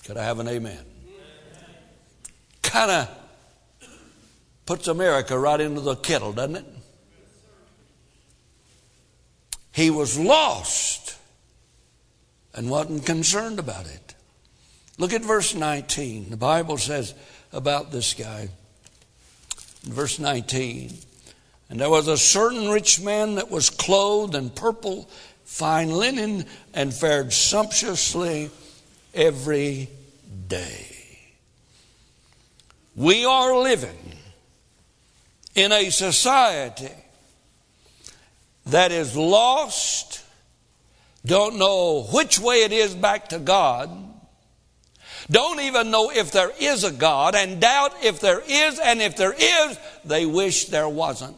Could 0.04 0.16
I 0.16 0.24
have 0.24 0.40
an 0.40 0.48
amen? 0.48 0.84
Kind 2.62 2.90
of 2.90 3.08
puts 4.66 4.88
America 4.88 5.38
right 5.38 5.60
into 5.60 5.80
the 5.80 5.94
kettle, 5.96 6.32
doesn't 6.32 6.56
it? 6.56 6.64
He 9.72 9.90
was 9.90 10.18
lost 10.18 11.16
and 12.54 12.68
wasn't 12.70 13.06
concerned 13.06 13.58
about 13.58 13.86
it. 13.86 14.14
Look 14.98 15.12
at 15.12 15.22
verse 15.22 15.54
19. 15.54 16.30
The 16.30 16.36
Bible 16.36 16.76
says 16.76 17.14
about 17.52 17.90
this 17.90 18.14
guy, 18.14 18.50
verse 19.82 20.18
19, 20.18 20.92
and 21.70 21.80
there 21.80 21.90
was 21.90 22.06
a 22.06 22.18
certain 22.18 22.68
rich 22.68 23.00
man 23.00 23.36
that 23.36 23.50
was 23.50 23.70
clothed 23.70 24.34
in 24.34 24.50
purple, 24.50 25.08
fine 25.44 25.90
linen, 25.90 26.44
and 26.74 26.92
fared 26.92 27.32
sumptuously 27.32 28.50
every 29.14 29.88
day. 30.48 30.86
We 32.94 33.24
are 33.24 33.56
living 33.56 34.12
in 35.54 35.72
a 35.72 35.88
society 35.88 36.90
that 38.66 38.92
is 38.92 39.16
lost, 39.16 40.24
don't 41.24 41.56
know 41.56 42.02
which 42.12 42.38
way 42.38 42.62
it 42.62 42.72
is 42.72 42.94
back 42.94 43.28
to 43.28 43.38
God, 43.38 43.90
don't 45.30 45.60
even 45.60 45.90
know 45.90 46.10
if 46.10 46.32
there 46.32 46.50
is 46.60 46.84
a 46.84 46.90
God, 46.90 47.34
and 47.34 47.60
doubt 47.60 47.92
if 48.02 48.20
there 48.20 48.42
is, 48.46 48.78
and 48.78 49.00
if 49.00 49.16
there 49.16 49.32
is, 49.32 49.78
they 50.04 50.26
wish 50.26 50.66
there 50.66 50.88
wasn't. 50.88 51.36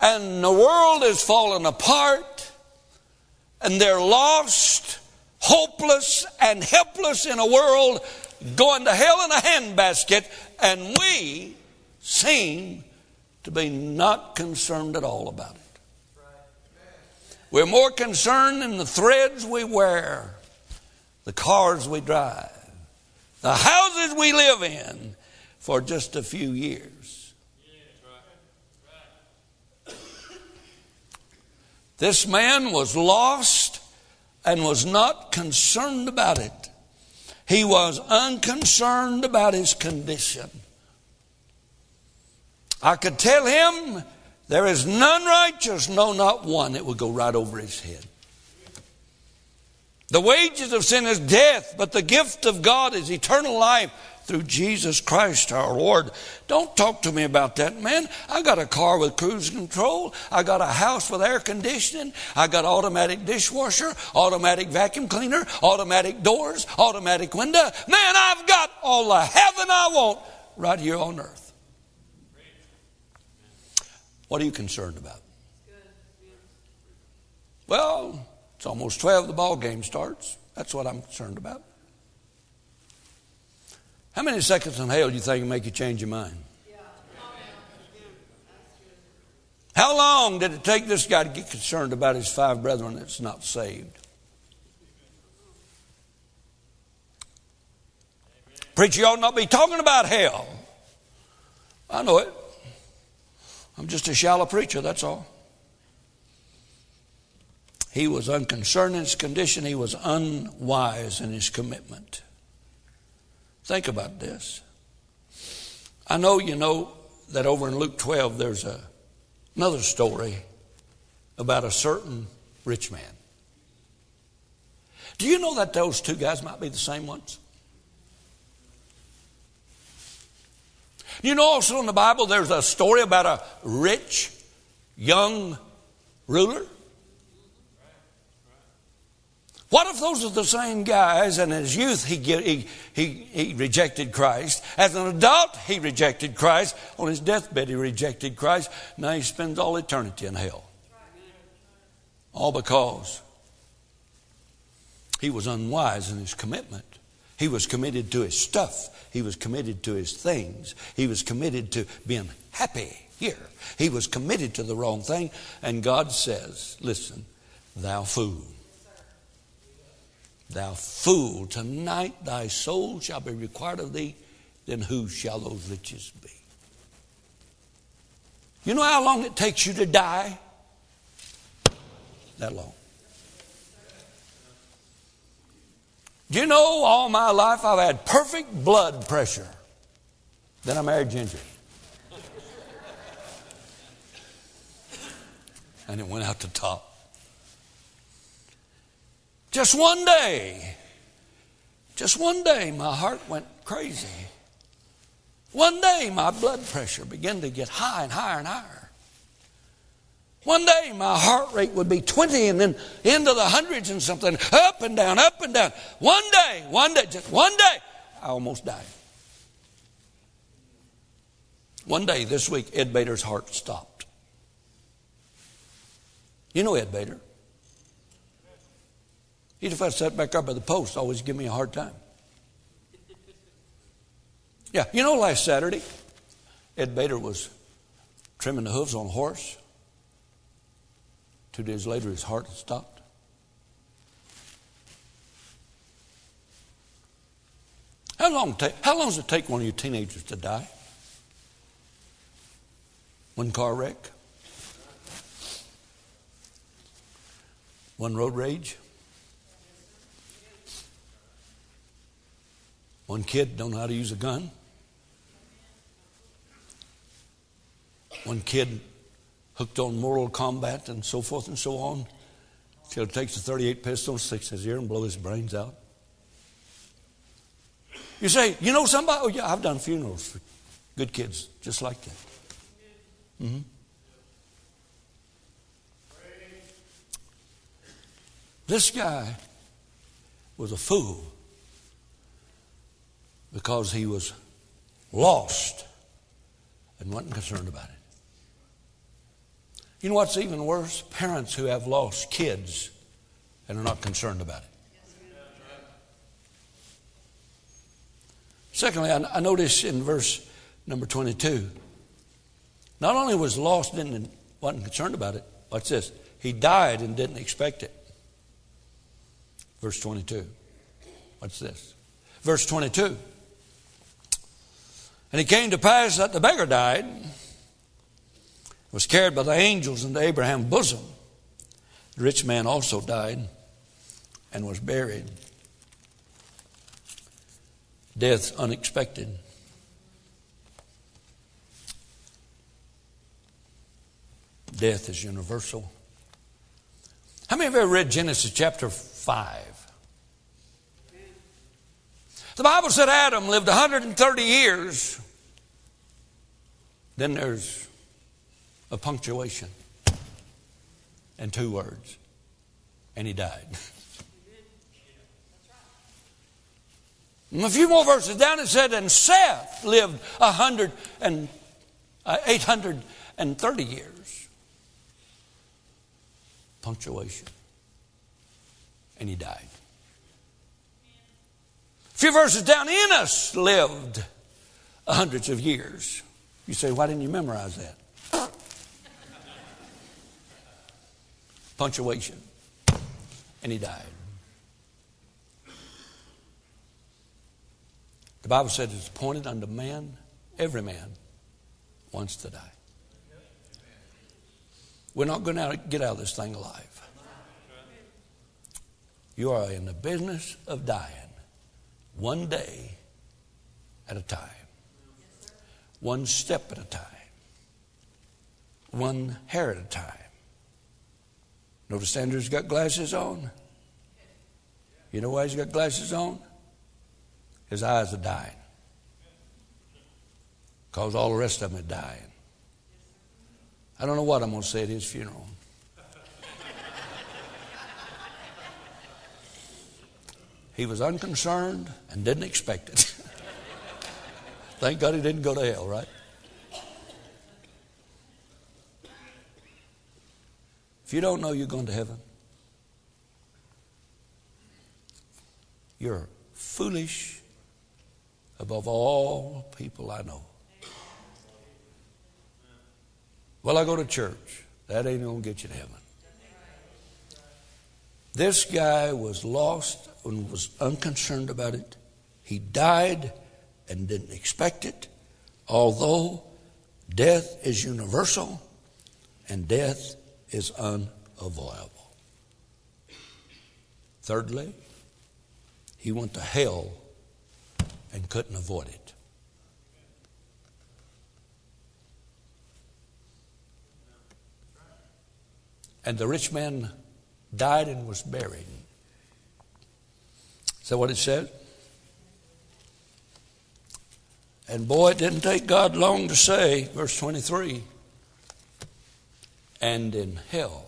And 0.00 0.42
the 0.42 0.50
world 0.50 1.02
is 1.02 1.22
falling 1.22 1.66
apart, 1.66 2.50
and 3.60 3.80
they're 3.80 4.00
lost, 4.00 4.98
hopeless, 5.40 6.24
and 6.40 6.64
helpless 6.64 7.26
in 7.26 7.38
a 7.38 7.46
world 7.46 8.00
going 8.56 8.84
to 8.84 8.94
hell 8.94 9.24
in 9.24 9.32
a 9.32 9.34
handbasket, 9.34 10.24
and 10.62 10.96
we 10.98 11.56
seem 12.00 12.84
to 13.44 13.50
be 13.50 13.68
not 13.68 14.36
concerned 14.36 14.96
at 14.96 15.04
all 15.04 15.28
about 15.28 15.56
it. 15.56 15.60
We're 17.50 17.66
more 17.66 17.90
concerned 17.90 18.62
in 18.62 18.78
the 18.78 18.86
threads 18.86 19.44
we 19.44 19.64
wear, 19.64 20.34
the 21.24 21.32
cars 21.32 21.88
we 21.88 22.00
drive, 22.00 22.50
the 23.40 23.54
houses 23.54 24.16
we 24.16 24.32
live 24.32 24.62
in 24.62 25.16
for 25.58 25.80
just 25.80 26.14
a 26.14 26.22
few 26.22 26.52
years. 26.52 27.34
This 31.98 32.26
man 32.26 32.72
was 32.72 32.96
lost 32.96 33.82
and 34.44 34.64
was 34.64 34.86
not 34.86 35.32
concerned 35.32 36.08
about 36.08 36.38
it. 36.38 36.70
He 37.46 37.62
was 37.62 37.98
unconcerned 37.98 39.24
about 39.24 39.52
his 39.52 39.74
condition. 39.74 40.48
I 42.82 42.96
could 42.96 43.18
tell 43.18 43.44
him 43.46 44.02
there 44.48 44.66
is 44.66 44.86
none 44.86 45.24
righteous, 45.24 45.88
no, 45.88 46.12
not 46.12 46.44
one. 46.44 46.74
It 46.74 46.84
would 46.84 46.98
go 46.98 47.10
right 47.10 47.34
over 47.34 47.58
his 47.58 47.80
head. 47.80 48.04
The 50.08 50.20
wages 50.20 50.72
of 50.72 50.84
sin 50.84 51.06
is 51.06 51.20
death, 51.20 51.74
but 51.78 51.92
the 51.92 52.02
gift 52.02 52.44
of 52.44 52.62
God 52.62 52.94
is 52.94 53.10
eternal 53.10 53.56
life 53.56 53.92
through 54.24 54.42
Jesus 54.42 55.00
Christ 55.00 55.52
our 55.52 55.72
Lord. 55.72 56.10
Don't 56.48 56.76
talk 56.76 57.02
to 57.02 57.12
me 57.12 57.22
about 57.22 57.56
that, 57.56 57.80
man. 57.80 58.08
I 58.28 58.42
got 58.42 58.58
a 58.58 58.66
car 58.66 58.98
with 58.98 59.16
cruise 59.16 59.50
control. 59.50 60.14
I 60.30 60.42
got 60.42 60.60
a 60.60 60.66
house 60.66 61.10
with 61.10 61.22
air 61.22 61.38
conditioning. 61.38 62.12
I 62.34 62.48
got 62.48 62.64
automatic 62.64 63.24
dishwasher, 63.24 63.92
automatic 64.14 64.68
vacuum 64.68 65.06
cleaner, 65.06 65.46
automatic 65.62 66.22
doors, 66.22 66.66
automatic 66.78 67.34
window. 67.34 67.62
Man, 67.88 68.14
I've 68.16 68.46
got 68.46 68.70
all 68.82 69.08
the 69.08 69.20
heaven 69.20 69.66
I 69.68 69.90
want 69.92 70.18
right 70.56 70.78
here 70.78 70.96
on 70.96 71.20
earth. 71.20 71.39
What 74.30 74.40
are 74.40 74.44
you 74.44 74.52
concerned 74.52 74.96
about? 74.96 75.22
Well, 77.66 78.24
it's 78.54 78.64
almost 78.64 79.00
12, 79.00 79.26
the 79.26 79.32
ball 79.32 79.56
game 79.56 79.82
starts. 79.82 80.38
That's 80.54 80.72
what 80.72 80.86
I'm 80.86 81.02
concerned 81.02 81.36
about. 81.36 81.64
How 84.12 84.22
many 84.22 84.40
seconds 84.40 84.78
in 84.78 84.88
hell 84.88 85.08
do 85.08 85.14
you 85.14 85.20
think 85.20 85.42
will 85.42 85.48
make 85.48 85.64
you 85.64 85.72
change 85.72 86.00
your 86.00 86.10
mind? 86.10 86.36
How 89.74 89.96
long 89.96 90.38
did 90.38 90.52
it 90.52 90.62
take 90.62 90.86
this 90.86 91.08
guy 91.08 91.24
to 91.24 91.28
get 91.28 91.50
concerned 91.50 91.92
about 91.92 92.14
his 92.14 92.32
five 92.32 92.62
brethren 92.62 92.94
that's 92.94 93.20
not 93.20 93.42
saved? 93.42 93.98
Preacher, 98.76 99.00
you 99.00 99.06
ought 99.08 99.18
not 99.18 99.34
be 99.34 99.46
talking 99.46 99.80
about 99.80 100.06
hell. 100.06 100.46
I 101.90 102.04
know 102.04 102.18
it. 102.18 102.32
I'm 103.80 103.86
just 103.86 104.08
a 104.08 104.14
shallow 104.14 104.44
preacher, 104.44 104.82
that's 104.82 105.02
all. 105.02 105.26
He 107.92 108.06
was 108.06 108.28
unconcerned 108.28 108.94
in 108.94 109.00
his 109.00 109.14
condition, 109.14 109.64
he 109.64 109.74
was 109.74 109.96
unwise 110.04 111.22
in 111.22 111.32
his 111.32 111.48
commitment. 111.48 112.22
Think 113.64 113.88
about 113.88 114.20
this. 114.20 114.60
I 116.06 116.18
know 116.18 116.38
you 116.38 116.56
know 116.56 116.92
that 117.30 117.46
over 117.46 117.68
in 117.68 117.78
Luke 117.78 117.96
12 117.96 118.36
there's 118.36 118.64
a, 118.64 118.80
another 119.56 119.78
story 119.78 120.36
about 121.38 121.64
a 121.64 121.70
certain 121.70 122.26
rich 122.66 122.92
man. 122.92 123.16
Do 125.16 125.26
you 125.26 125.38
know 125.38 125.54
that 125.54 125.72
those 125.72 126.02
two 126.02 126.16
guys 126.16 126.42
might 126.42 126.60
be 126.60 126.68
the 126.68 126.76
same 126.76 127.06
ones? 127.06 127.38
You 131.22 131.34
know 131.34 131.44
also 131.44 131.80
in 131.80 131.86
the 131.86 131.92
Bible 131.92 132.26
there's 132.26 132.50
a 132.50 132.62
story 132.62 133.02
about 133.02 133.26
a 133.26 133.42
rich 133.62 134.32
young 134.96 135.58
ruler 136.26 136.66
what 139.70 139.86
if 139.86 140.00
those 140.00 140.24
are 140.24 140.30
the 140.30 140.44
same 140.44 140.82
guys 140.82 141.38
and 141.38 141.52
his 141.52 141.76
youth 141.76 142.04
he, 142.04 142.16
he, 142.16 142.66
he, 142.92 143.06
he 143.06 143.54
rejected 143.54 144.10
Christ? 144.10 144.64
As 144.76 144.96
an 144.96 145.06
adult, 145.06 145.56
he 145.68 145.78
rejected 145.78 146.34
Christ. 146.34 146.76
On 146.98 147.06
his 147.06 147.20
deathbed, 147.20 147.68
he 147.68 147.76
rejected 147.76 148.34
Christ. 148.34 148.68
Now 148.98 149.12
he 149.12 149.22
spends 149.22 149.60
all 149.60 149.76
eternity 149.76 150.26
in 150.26 150.34
hell. 150.34 150.64
All 152.32 152.50
because 152.50 153.22
he 155.20 155.30
was 155.30 155.46
unwise 155.46 156.10
in 156.10 156.18
his 156.18 156.34
commitment. 156.34 156.98
He 157.40 157.48
was 157.48 157.66
committed 157.66 158.12
to 158.12 158.20
his 158.20 158.38
stuff. 158.38 159.08
He 159.14 159.22
was 159.22 159.34
committed 159.34 159.82
to 159.84 159.94
his 159.94 160.12
things. 160.12 160.74
He 160.94 161.06
was 161.06 161.22
committed 161.22 161.72
to 161.72 161.86
being 162.06 162.28
happy 162.50 163.08
here. 163.18 163.38
He 163.78 163.88
was 163.88 164.06
committed 164.06 164.52
to 164.54 164.62
the 164.62 164.76
wrong 164.76 165.00
thing. 165.00 165.30
And 165.62 165.82
God 165.82 166.12
says, 166.12 166.76
Listen, 166.82 167.24
thou 167.74 168.02
fool. 168.02 168.44
Thou 170.50 170.74
fool, 170.74 171.46
tonight 171.46 172.26
thy 172.26 172.48
soul 172.48 173.00
shall 173.00 173.20
be 173.20 173.32
required 173.32 173.80
of 173.80 173.94
thee, 173.94 174.16
then 174.66 174.82
whose 174.82 175.12
shall 175.12 175.38
those 175.38 175.70
riches 175.70 176.12
be? 176.22 176.28
You 178.64 178.74
know 178.74 178.82
how 178.82 179.02
long 179.02 179.24
it 179.24 179.34
takes 179.34 179.64
you 179.64 179.72
to 179.72 179.86
die? 179.86 180.38
That 182.36 182.52
long. 182.54 182.74
Do 186.30 186.38
you 186.38 186.46
know 186.46 186.84
all 186.84 187.08
my 187.08 187.30
life 187.30 187.64
I've 187.64 187.80
had 187.80 188.06
perfect 188.06 188.64
blood 188.64 189.08
pressure? 189.08 189.48
Then 190.64 190.78
I 190.78 190.82
married 190.82 191.10
Ginger. 191.10 191.38
and 195.88 196.00
it 196.00 196.06
went 196.06 196.24
out 196.24 196.38
the 196.38 196.46
top. 196.48 196.86
Just 199.50 199.76
one 199.76 200.04
day, 200.04 200.76
just 201.96 202.16
one 202.16 202.44
day, 202.44 202.70
my 202.70 202.94
heart 202.94 203.20
went 203.28 203.46
crazy. 203.64 204.06
One 205.50 205.80
day, 205.80 206.12
my 206.14 206.30
blood 206.30 206.64
pressure 206.66 207.04
began 207.04 207.40
to 207.40 207.50
get 207.50 207.68
high 207.68 208.04
and 208.04 208.12
higher 208.12 208.38
and 208.38 208.46
higher. 208.46 208.79
One 210.44 210.64
day, 210.64 210.92
my 210.94 211.18
heart 211.18 211.52
rate 211.52 211.72
would 211.72 211.88
be 211.88 212.00
20 212.00 212.48
and 212.48 212.60
then 212.60 212.74
into 213.04 213.34
the 213.34 213.44
hundreds 213.44 213.90
and 213.90 214.02
something, 214.02 214.38
up 214.52 214.80
and 214.82 214.96
down, 214.96 215.18
up 215.18 215.40
and 215.42 215.52
down. 215.52 215.72
One 215.98 216.22
day, 216.32 216.64
one 216.70 216.94
day, 216.94 217.04
just 217.10 217.30
one 217.30 217.54
day, 217.56 217.76
I 218.22 218.28
almost 218.28 218.64
died. 218.64 218.86
One 221.84 222.06
day 222.06 222.24
this 222.24 222.48
week, 222.48 222.70
Ed 222.72 222.92
Bader's 222.92 223.22
heart 223.22 223.54
stopped. 223.54 224.06
You 226.54 226.62
know 226.62 226.74
Ed 226.74 226.90
Bader. 226.90 227.18
He'd 229.60 229.72
have 229.72 229.94
sat 229.94 230.16
back 230.16 230.34
up 230.34 230.46
by 230.46 230.54
the 230.54 230.60
post, 230.60 230.96
always 230.96 231.20
give 231.20 231.36
me 231.36 231.46
a 231.46 231.50
hard 231.50 231.72
time. 231.72 231.92
Yeah, 234.72 234.84
you 234.92 235.02
know, 235.02 235.16
last 235.16 235.44
Saturday, 235.44 235.82
Ed 236.78 236.94
Bader 236.94 237.18
was 237.18 237.50
trimming 238.38 238.64
the 238.64 238.70
hooves 238.70 238.94
on 238.94 239.06
a 239.06 239.10
horse. 239.10 239.58
Two 241.60 241.66
days 241.66 241.86
later, 241.86 242.08
his 242.08 242.22
heart 242.22 242.48
stopped. 242.48 243.02
How 248.18 248.32
long, 248.32 248.54
ta- 248.54 248.70
how 248.80 248.98
long 248.98 249.08
does 249.08 249.18
it 249.18 249.28
take 249.28 249.50
one 249.50 249.60
of 249.60 249.66
you 249.66 249.72
teenagers 249.72 250.22
to 250.22 250.36
die? 250.36 250.66
One 253.34 253.50
car 253.50 253.74
wreck? 253.74 254.10
One 257.98 258.16
road 258.16 258.34
rage? 258.34 258.78
One 263.04 263.22
kid 263.22 263.58
don't 263.58 263.72
know 263.72 263.80
how 263.80 263.86
to 263.86 263.92
use 263.92 264.12
a 264.12 264.16
gun. 264.16 264.50
One 268.24 268.40
kid 268.40 268.80
hooked 269.60 269.78
on 269.78 269.94
Mortal 269.98 270.30
Kombat 270.30 270.88
and 270.88 271.04
so 271.04 271.20
forth 271.20 271.46
and 271.46 271.58
so 271.58 271.76
on. 271.76 272.06
till 272.88 273.02
it 273.02 273.12
takes 273.12 273.36
a 273.36 273.40
38 273.40 273.82
pistol, 273.82 274.16
sticks 274.16 274.48
his 274.48 274.66
ear, 274.66 274.78
and 274.78 274.88
blow 274.88 275.02
his 275.02 275.18
brains 275.18 275.54
out. 275.54 275.74
You 278.22 278.30
say, 278.30 278.56
you 278.58 278.72
know 278.72 278.86
somebody? 278.86 279.20
Oh, 279.22 279.28
yeah, 279.28 279.52
I've 279.52 279.60
done 279.60 279.78
funerals 279.78 280.28
for 280.28 280.40
good 280.96 281.12
kids 281.12 281.48
just 281.60 281.82
like 281.82 282.00
that. 282.00 282.16
Mm-hmm. 283.42 283.58
This 288.66 288.90
guy 288.90 289.36
was 290.56 290.72
a 290.72 290.78
fool 290.78 291.22
because 293.52 293.92
he 293.92 294.06
was 294.06 294.32
lost 295.12 295.84
and 296.98 297.12
wasn't 297.12 297.34
concerned 297.34 297.68
about 297.68 297.90
it. 297.90 297.99
You 300.00 300.08
know 300.08 300.14
what's 300.14 300.36
even 300.36 300.64
worse? 300.64 301.02
Parents 301.10 301.54
who 301.54 301.66
have 301.66 301.86
lost 301.86 302.30
kids 302.30 302.90
and 303.68 303.78
are 303.78 303.82
not 303.82 304.00
concerned 304.00 304.40
about 304.40 304.62
it. 304.62 304.68
Secondly, 308.72 309.10
I 309.10 309.40
notice 309.40 309.84
in 309.84 310.02
verse 310.02 310.48
number 310.86 311.04
22, 311.04 311.68
not 312.98 313.14
only 313.14 313.34
was 313.34 313.58
lost 313.58 313.92
and 313.94 314.30
wasn't 314.60 314.84
concerned 314.84 315.14
about 315.14 315.34
it, 315.34 315.44
watch 315.70 315.90
this, 315.90 316.12
he 316.38 316.52
died 316.52 317.02
and 317.02 317.14
didn't 317.14 317.36
expect 317.36 317.82
it. 317.82 317.92
Verse 319.82 320.00
22. 320.00 320.46
What's 321.40 321.58
this? 321.58 321.94
Verse 322.40 322.64
22. 322.64 323.16
And 325.32 325.40
it 325.40 325.44
came 325.44 325.70
to 325.70 325.78
pass 325.78 326.16
that 326.16 326.32
the 326.32 326.40
beggar 326.40 326.64
died, 326.64 327.04
was 328.92 329.06
carried 329.06 329.34
by 329.34 329.42
the 329.42 329.52
angels 329.52 330.04
into 330.04 330.20
Abraham's 330.20 330.66
bosom. 330.66 331.00
The 332.16 332.24
rich 332.24 332.44
man 332.44 332.66
also 332.66 333.00
died 333.00 333.48
and 334.52 334.66
was 334.66 334.80
buried. 334.80 335.30
Death 338.18 338.58
unexpected. 338.58 339.28
Death 344.76 345.08
is 345.08 345.22
universal. 345.22 345.90
How 347.48 347.56
many 347.56 347.68
of 347.68 347.74
you 347.74 347.80
ever 347.80 347.90
read 347.90 348.10
Genesis 348.10 348.50
chapter 348.50 348.88
5? 348.88 349.70
The 352.56 352.62
Bible 352.62 352.90
said 352.90 353.08
Adam 353.08 353.48
lived 353.48 353.68
130 353.68 354.42
years. 354.42 355.20
Then 357.16 357.34
there's 357.34 357.79
a 358.90 358.96
punctuation 358.96 359.68
and 361.38 361.52
two 361.52 361.70
words, 361.70 362.16
and 363.16 363.26
he 363.26 363.32
died. 363.32 363.66
A 367.52 367.68
few 367.68 367.88
more 367.88 368.04
verses 368.04 368.36
down, 368.36 368.60
it 368.60 368.68
said, 368.68 368.92
and 368.92 369.10
Seth 369.10 369.84
lived 369.84 370.20
a 370.40 370.52
hundred 370.52 370.92
and 371.20 371.48
uh, 372.24 372.36
eight 372.46 372.62
hundred 372.62 373.02
and 373.38 373.58
thirty 373.58 373.82
years. 373.82 374.48
Punctuation, 376.80 377.48
and 379.18 379.28
he 379.28 379.34
died. 379.34 379.66
A 382.14 382.18
few 382.18 382.32
verses 382.32 382.62
down, 382.62 382.88
Enos 382.88 383.56
lived 383.56 384.24
hundreds 385.08 385.48
of 385.48 385.58
years. 385.58 386.22
You 386.68 386.74
say, 386.74 386.92
why 386.92 387.08
didn't 387.08 387.22
you 387.22 387.28
memorize 387.28 387.74
that? 387.76 387.96
Punctuation. 391.80 392.36
And 393.62 393.72
he 393.72 393.78
died. 393.78 394.02
The 398.42 398.48
Bible 398.48 398.68
says 398.68 398.92
it's 398.92 399.08
appointed 399.08 399.46
unto 399.46 399.66
man, 399.66 400.14
every 400.58 400.82
man 400.82 401.08
wants 402.12 402.36
to 402.36 402.50
die. 402.50 402.72
We're 405.14 405.24
not 405.24 405.42
going 405.42 405.56
to 405.56 405.80
get 405.88 406.02
out 406.02 406.10
of 406.12 406.18
this 406.18 406.36
thing 406.36 406.54
alive. 406.54 407.08
You 409.34 409.52
are 409.52 409.72
in 409.72 409.86
the 409.86 409.94
business 409.94 410.58
of 410.66 410.84
dying 410.84 411.30
one 412.14 412.48
day 412.48 412.98
at 414.06 414.18
a 414.18 414.22
time, 414.22 414.66
one 416.00 416.26
step 416.26 416.70
at 416.72 416.78
a 416.78 416.84
time, 416.84 417.06
one 418.90 419.38
hair 419.46 419.70
at 419.70 419.78
a 419.78 419.88
time. 419.88 420.29
Notice 421.90 422.16
Andrew's 422.16 422.48
got 422.48 422.68
glasses 422.68 423.12
on. 423.12 423.50
You 425.10 425.20
know 425.20 425.30
why 425.30 425.42
he's 425.48 425.56
got 425.56 425.72
glasses 425.72 426.12
on? 426.12 426.38
His 427.68 427.82
eyes 427.82 428.14
are 428.14 428.18
dying. 428.18 428.54
Because 430.90 431.16
all 431.16 431.30
the 431.30 431.36
rest 431.36 431.62
of 431.62 431.72
them 431.72 431.80
are 431.80 431.82
dying. 431.82 432.30
I 433.98 434.06
don't 434.06 434.14
know 434.14 434.22
what 434.22 434.42
I'm 434.42 434.50
going 434.50 434.62
to 434.62 434.68
say 434.68 434.84
at 434.84 434.88
his 434.88 435.04
funeral. 435.04 435.46
He 440.74 440.86
was 440.86 441.02
unconcerned 441.02 441.92
and 442.10 442.24
didn't 442.24 442.44
expect 442.44 442.88
it. 442.88 443.00
Thank 444.78 444.98
God 445.00 445.14
he 445.14 445.20
didn't 445.20 445.42
go 445.42 445.54
to 445.54 445.72
hell, 445.72 445.86
right? 445.86 446.08
If 451.10 451.14
you 451.14 451.20
don't 451.20 451.40
know 451.40 451.50
you're 451.50 451.66
going 451.66 451.86
to 451.86 451.92
heaven, 451.92 452.18
you're 455.98 456.28
foolish 456.54 457.40
above 458.60 458.86
all 458.86 459.66
people 459.76 460.12
I 460.12 460.22
know. 460.22 460.44
Well, 463.64 463.76
I 463.76 463.84
go 463.84 463.96
to 463.96 464.04
church. 464.04 464.62
That 464.86 465.04
ain't 465.04 465.24
going 465.24 465.42
to 465.42 465.48
get 465.48 465.64
you 465.64 465.68
to 465.70 465.74
heaven. 465.74 465.96
This 468.34 468.64
guy 468.64 469.12
was 469.12 469.44
lost 469.44 470.08
and 470.24 470.48
was 470.48 470.70
unconcerned 470.80 471.50
about 471.50 471.74
it. 471.74 471.96
He 472.44 472.60
died 472.60 473.32
and 473.88 474.06
didn't 474.06 474.30
expect 474.30 474.84
it, 474.84 475.08
although 475.66 476.44
death 477.12 477.66
is 477.66 477.82
universal 477.82 478.62
and 479.48 479.66
death 479.66 480.14
is 480.50 480.70
unavoidable. 480.72 482.14
Thirdly, 484.22 484.74
he 485.96 486.12
went 486.12 486.34
to 486.34 486.40
hell 486.40 486.92
and 488.12 488.28
couldn't 488.28 488.56
avoid 488.56 488.88
it. 488.88 489.12
And 496.04 496.16
the 496.18 496.26
rich 496.26 496.52
man 496.52 496.90
died 497.54 497.88
and 497.88 498.06
was 498.06 498.22
buried. 498.22 498.64
Is 500.82 500.88
that 500.88 500.98
what 500.98 501.10
it 501.10 501.16
said? 501.16 501.50
And 504.68 504.86
boy, 504.86 505.10
it 505.10 505.18
didn't 505.18 505.40
take 505.40 505.66
God 505.66 505.96
long 505.96 506.28
to 506.28 506.36
say, 506.36 506.88
verse 506.94 507.18
23, 507.18 507.82
and 509.80 510.14
in 510.14 510.38
hell 510.50 510.84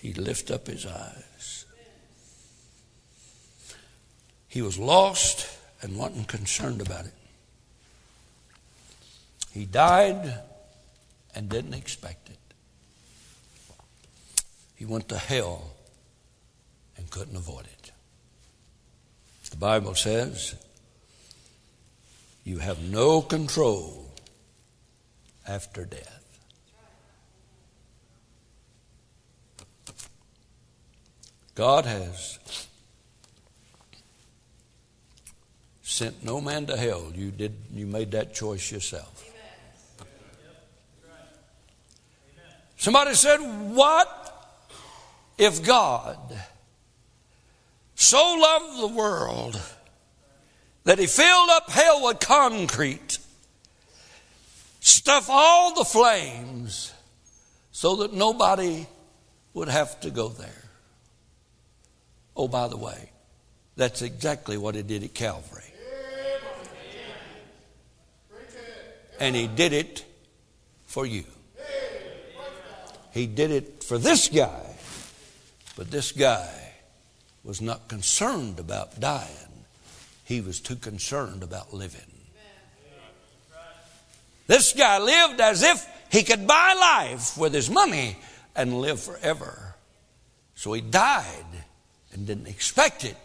he 0.00 0.12
lift 0.12 0.50
up 0.50 0.66
his 0.66 0.86
eyes. 0.86 1.64
He 4.48 4.62
was 4.62 4.78
lost 4.78 5.46
and 5.82 5.96
wasn't 5.96 6.28
concerned 6.28 6.80
about 6.80 7.04
it. 7.04 7.14
He 9.52 9.64
died 9.64 10.40
and 11.34 11.48
didn't 11.48 11.74
expect 11.74 12.30
it. 12.30 12.38
He 14.76 14.84
went 14.84 15.08
to 15.08 15.18
hell 15.18 15.72
and 16.96 17.10
couldn't 17.10 17.36
avoid 17.36 17.66
it. 17.66 17.90
The 19.50 19.56
Bible 19.56 19.94
says 19.94 20.54
you 22.44 22.58
have 22.58 22.80
no 22.80 23.22
control 23.22 24.12
after 25.46 25.84
death. 25.84 26.17
God 31.58 31.86
has 31.86 32.38
sent 35.82 36.22
no 36.22 36.40
man 36.40 36.66
to 36.66 36.76
hell. 36.76 37.10
You 37.12 37.32
did 37.32 37.52
you 37.74 37.84
made 37.84 38.12
that 38.12 38.32
choice 38.32 38.70
yourself. 38.70 39.24
Somebody 42.76 43.14
said, 43.14 43.38
What 43.38 44.08
if 45.36 45.64
God 45.66 46.16
so 47.96 48.36
loved 48.40 48.80
the 48.80 48.96
world 48.96 49.60
that 50.84 51.00
he 51.00 51.08
filled 51.08 51.50
up 51.50 51.68
hell 51.70 52.04
with 52.04 52.20
concrete, 52.20 53.18
stuff 54.78 55.26
all 55.28 55.74
the 55.74 55.84
flames 55.84 56.92
so 57.72 57.96
that 57.96 58.12
nobody 58.12 58.86
would 59.54 59.68
have 59.68 59.98
to 60.02 60.10
go 60.10 60.28
there. 60.28 60.67
Oh, 62.38 62.48
by 62.48 62.68
the 62.68 62.78
way, 62.78 63.10
that's 63.76 64.00
exactly 64.00 64.56
what 64.56 64.74
he 64.74 64.82
did 64.82 65.04
at 65.04 65.12
Calvary. 65.12 65.64
And 69.20 69.36
he 69.36 69.48
did 69.48 69.72
it 69.72 70.04
for 70.86 71.04
you. 71.04 71.24
He 73.12 73.26
did 73.26 73.50
it 73.50 73.82
for 73.82 73.98
this 73.98 74.28
guy 74.28 74.68
but 75.78 75.92
this 75.92 76.10
guy 76.10 76.72
was 77.44 77.60
not 77.60 77.86
concerned 77.86 78.58
about 78.58 78.98
dying, 78.98 79.64
he 80.24 80.40
was 80.40 80.58
too 80.58 80.74
concerned 80.74 81.44
about 81.44 81.72
living. 81.72 82.00
This 84.48 84.72
guy 84.72 84.98
lived 84.98 85.40
as 85.40 85.62
if 85.62 85.86
he 86.10 86.24
could 86.24 86.48
buy 86.48 86.74
life 86.74 87.38
with 87.38 87.54
his 87.54 87.70
money 87.70 88.16
and 88.56 88.80
live 88.80 88.98
forever. 88.98 89.76
So 90.56 90.72
he 90.72 90.80
died 90.80 91.46
and 92.12 92.26
didn't 92.26 92.46
expect 92.46 93.04
it 93.04 93.16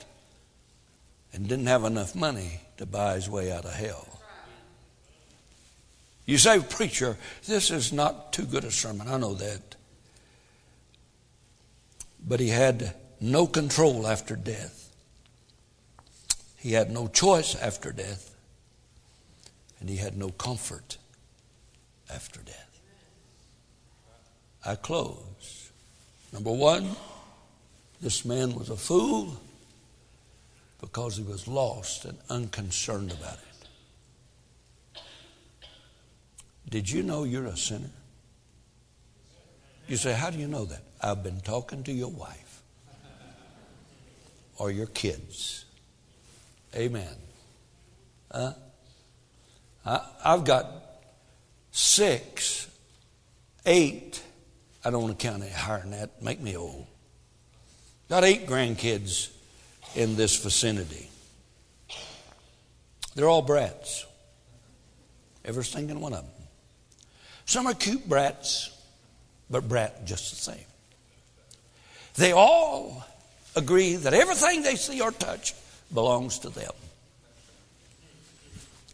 and 1.33 1.47
didn't 1.47 1.67
have 1.67 1.83
enough 1.83 2.15
money 2.15 2.61
to 2.77 2.85
buy 2.85 3.15
his 3.15 3.29
way 3.29 3.51
out 3.51 3.65
of 3.65 3.73
hell. 3.73 4.07
You 6.25 6.37
say, 6.37 6.59
Preacher, 6.59 7.17
this 7.45 7.69
is 7.69 7.91
not 7.91 8.31
too 8.31 8.45
good 8.45 8.63
a 8.63 8.71
sermon. 8.71 9.07
I 9.07 9.17
know 9.17 9.33
that. 9.33 9.75
But 12.25 12.39
he 12.39 12.49
had 12.49 12.95
no 13.19 13.45
control 13.45 14.07
after 14.07 14.35
death. 14.35 14.89
He 16.57 16.71
had 16.71 16.91
no 16.91 17.07
choice 17.07 17.55
after 17.55 17.91
death. 17.91 18.33
And 19.81 19.89
he 19.89 19.97
had 19.97 20.15
no 20.15 20.29
comfort 20.29 20.97
after 22.09 22.39
death. 22.41 22.79
I 24.65 24.75
close. 24.75 25.71
Number 26.31 26.53
one, 26.53 26.95
this 28.03 28.25
man 28.25 28.53
was 28.53 28.69
a 28.69 28.75
fool 28.75 29.39
because 30.81 31.15
he 31.15 31.23
was 31.23 31.47
lost 31.47 32.03
and 32.03 32.17
unconcerned 32.29 33.13
about 33.13 33.37
it. 34.95 34.99
Did 36.69 36.89
you 36.89 37.01
know 37.01 37.23
you're 37.23 37.45
a 37.45 37.55
sinner? 37.55 37.91
You 39.87 39.95
say, 39.95 40.11
How 40.11 40.29
do 40.29 40.37
you 40.37 40.49
know 40.49 40.65
that? 40.65 40.81
I've 41.01 41.23
been 41.23 41.39
talking 41.39 41.83
to 41.83 41.93
your 41.93 42.09
wife 42.09 42.61
or 44.57 44.69
your 44.69 44.87
kids. 44.87 45.63
Amen. 46.75 47.15
Uh, 48.29 48.51
I, 49.85 50.05
I've 50.25 50.43
got 50.43 50.67
six, 51.71 52.67
eight, 53.65 54.21
I 54.83 54.89
don't 54.89 55.03
want 55.03 55.17
to 55.17 55.25
count 55.25 55.41
any 55.41 55.51
higher 55.51 55.79
than 55.79 55.91
that, 55.91 56.21
make 56.21 56.41
me 56.41 56.57
old. 56.57 56.87
Got 58.09 58.23
eight 58.23 58.47
grandkids 58.47 59.29
in 59.95 60.15
this 60.15 60.37
vicinity. 60.37 61.09
They're 63.15 63.29
all 63.29 63.41
brats. 63.41 64.05
Every 65.45 65.63
single 65.63 65.99
one 65.99 66.13
of 66.13 66.21
them. 66.21 66.47
Some 67.45 67.67
are 67.67 67.73
cute 67.73 68.07
brats, 68.07 68.71
but 69.49 69.67
brat 69.67 70.05
just 70.05 70.29
the 70.31 70.37
same. 70.37 70.65
They 72.15 72.31
all 72.31 73.03
agree 73.55 73.95
that 73.95 74.13
everything 74.13 74.61
they 74.61 74.75
see 74.75 75.01
or 75.01 75.11
touch 75.11 75.53
belongs 75.93 76.39
to 76.39 76.49
them. 76.49 76.71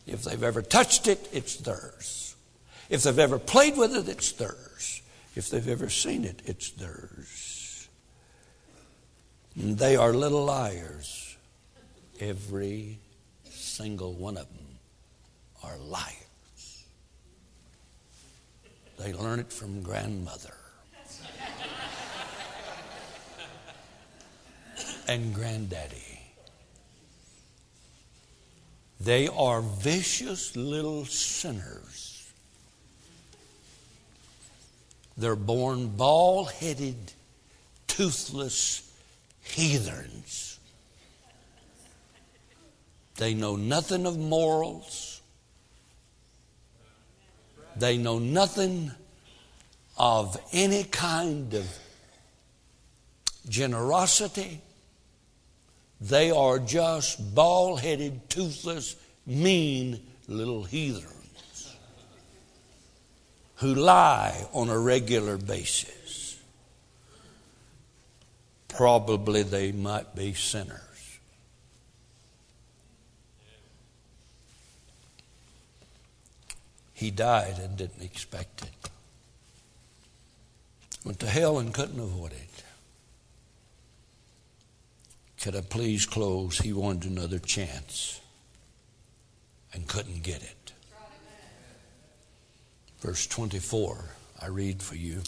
If 0.08 0.24
they've 0.24 0.44
ever 0.44 0.62
touched 0.62 1.08
it, 1.08 1.30
it's 1.32 1.56
theirs. 1.58 2.36
If 2.90 3.04
they've 3.04 3.20
ever 3.20 3.38
played 3.38 3.78
with 3.78 3.96
it, 3.96 4.10
it's 4.10 4.32
theirs. 4.32 5.02
If 5.36 5.50
they've 5.50 5.68
ever 5.68 5.90
seen 5.90 6.26
it, 6.26 6.42
it's 6.46 6.72
theirs. 6.72 7.49
They 9.56 9.96
are 9.96 10.14
little 10.14 10.46
liars. 10.46 11.38
Every 12.20 13.00
single 13.50 14.14
one 14.14 14.38
of 14.38 14.48
them 14.48 14.80
are 15.64 15.78
liars. 15.78 16.86
They 18.98 19.14
learn 19.14 19.40
it 19.40 19.52
from 19.52 19.82
grandmother. 19.82 20.54
and 25.08 25.34
granddaddy. 25.34 26.22
They 29.00 29.28
are 29.28 29.62
vicious 29.62 30.56
little 30.56 31.06
sinners. 31.06 32.32
They're 35.18 35.36
born 35.36 35.88
bald 35.88 36.52
headed, 36.52 37.14
toothless 37.88 38.89
heathens. 39.42 40.60
They 43.18 43.34
know 43.34 43.56
nothing 43.56 44.06
of 44.06 44.18
morals. 44.18 45.22
They 47.76 47.98
know 47.98 48.20
nothing 48.20 48.92
of 49.98 50.40
any 50.54 50.86
kind 50.86 51.54
of 51.54 51.68
generosity. 53.48 54.62
They 56.00 56.32
are 56.32 56.60
just 56.60 57.36
bald 57.36 57.82
headed, 57.82 58.30
toothless, 58.30 58.96
mean 59.26 60.00
little 60.28 60.64
heathens 60.64 61.76
who 63.56 63.76
lie 63.76 64.46
on 64.54 64.70
a 64.70 64.80
regular 64.80 65.38
basis. 65.38 65.99
Probably 68.70 69.44
they 69.44 69.74
might 69.74 70.16
be 70.16 70.34
sinners. 70.34 70.80
He 76.94 77.12
died 77.12 77.60
and 77.60 77.78
didn't 77.78 78.04
expect 78.04 78.62
it. 78.62 78.90
Went 81.06 81.20
to 81.20 81.28
hell 81.28 81.58
and 81.60 81.74
couldn't 81.74 82.00
avoid 82.00 82.32
it. 82.34 82.64
Could 85.42 85.56
I 85.56 85.62
please 85.62 86.06
close? 86.06 86.60
He 86.60 86.74
wanted 86.74 87.10
another 87.10 87.40
chance 87.40 88.20
and 89.74 89.88
couldn't 89.88 90.24
get 90.24 90.44
it. 90.44 90.74
Verse 93.00 93.26
24, 93.28 94.04
I 94.42 94.48
read 94.48 94.84
for 94.84 94.96
you. 94.96 95.22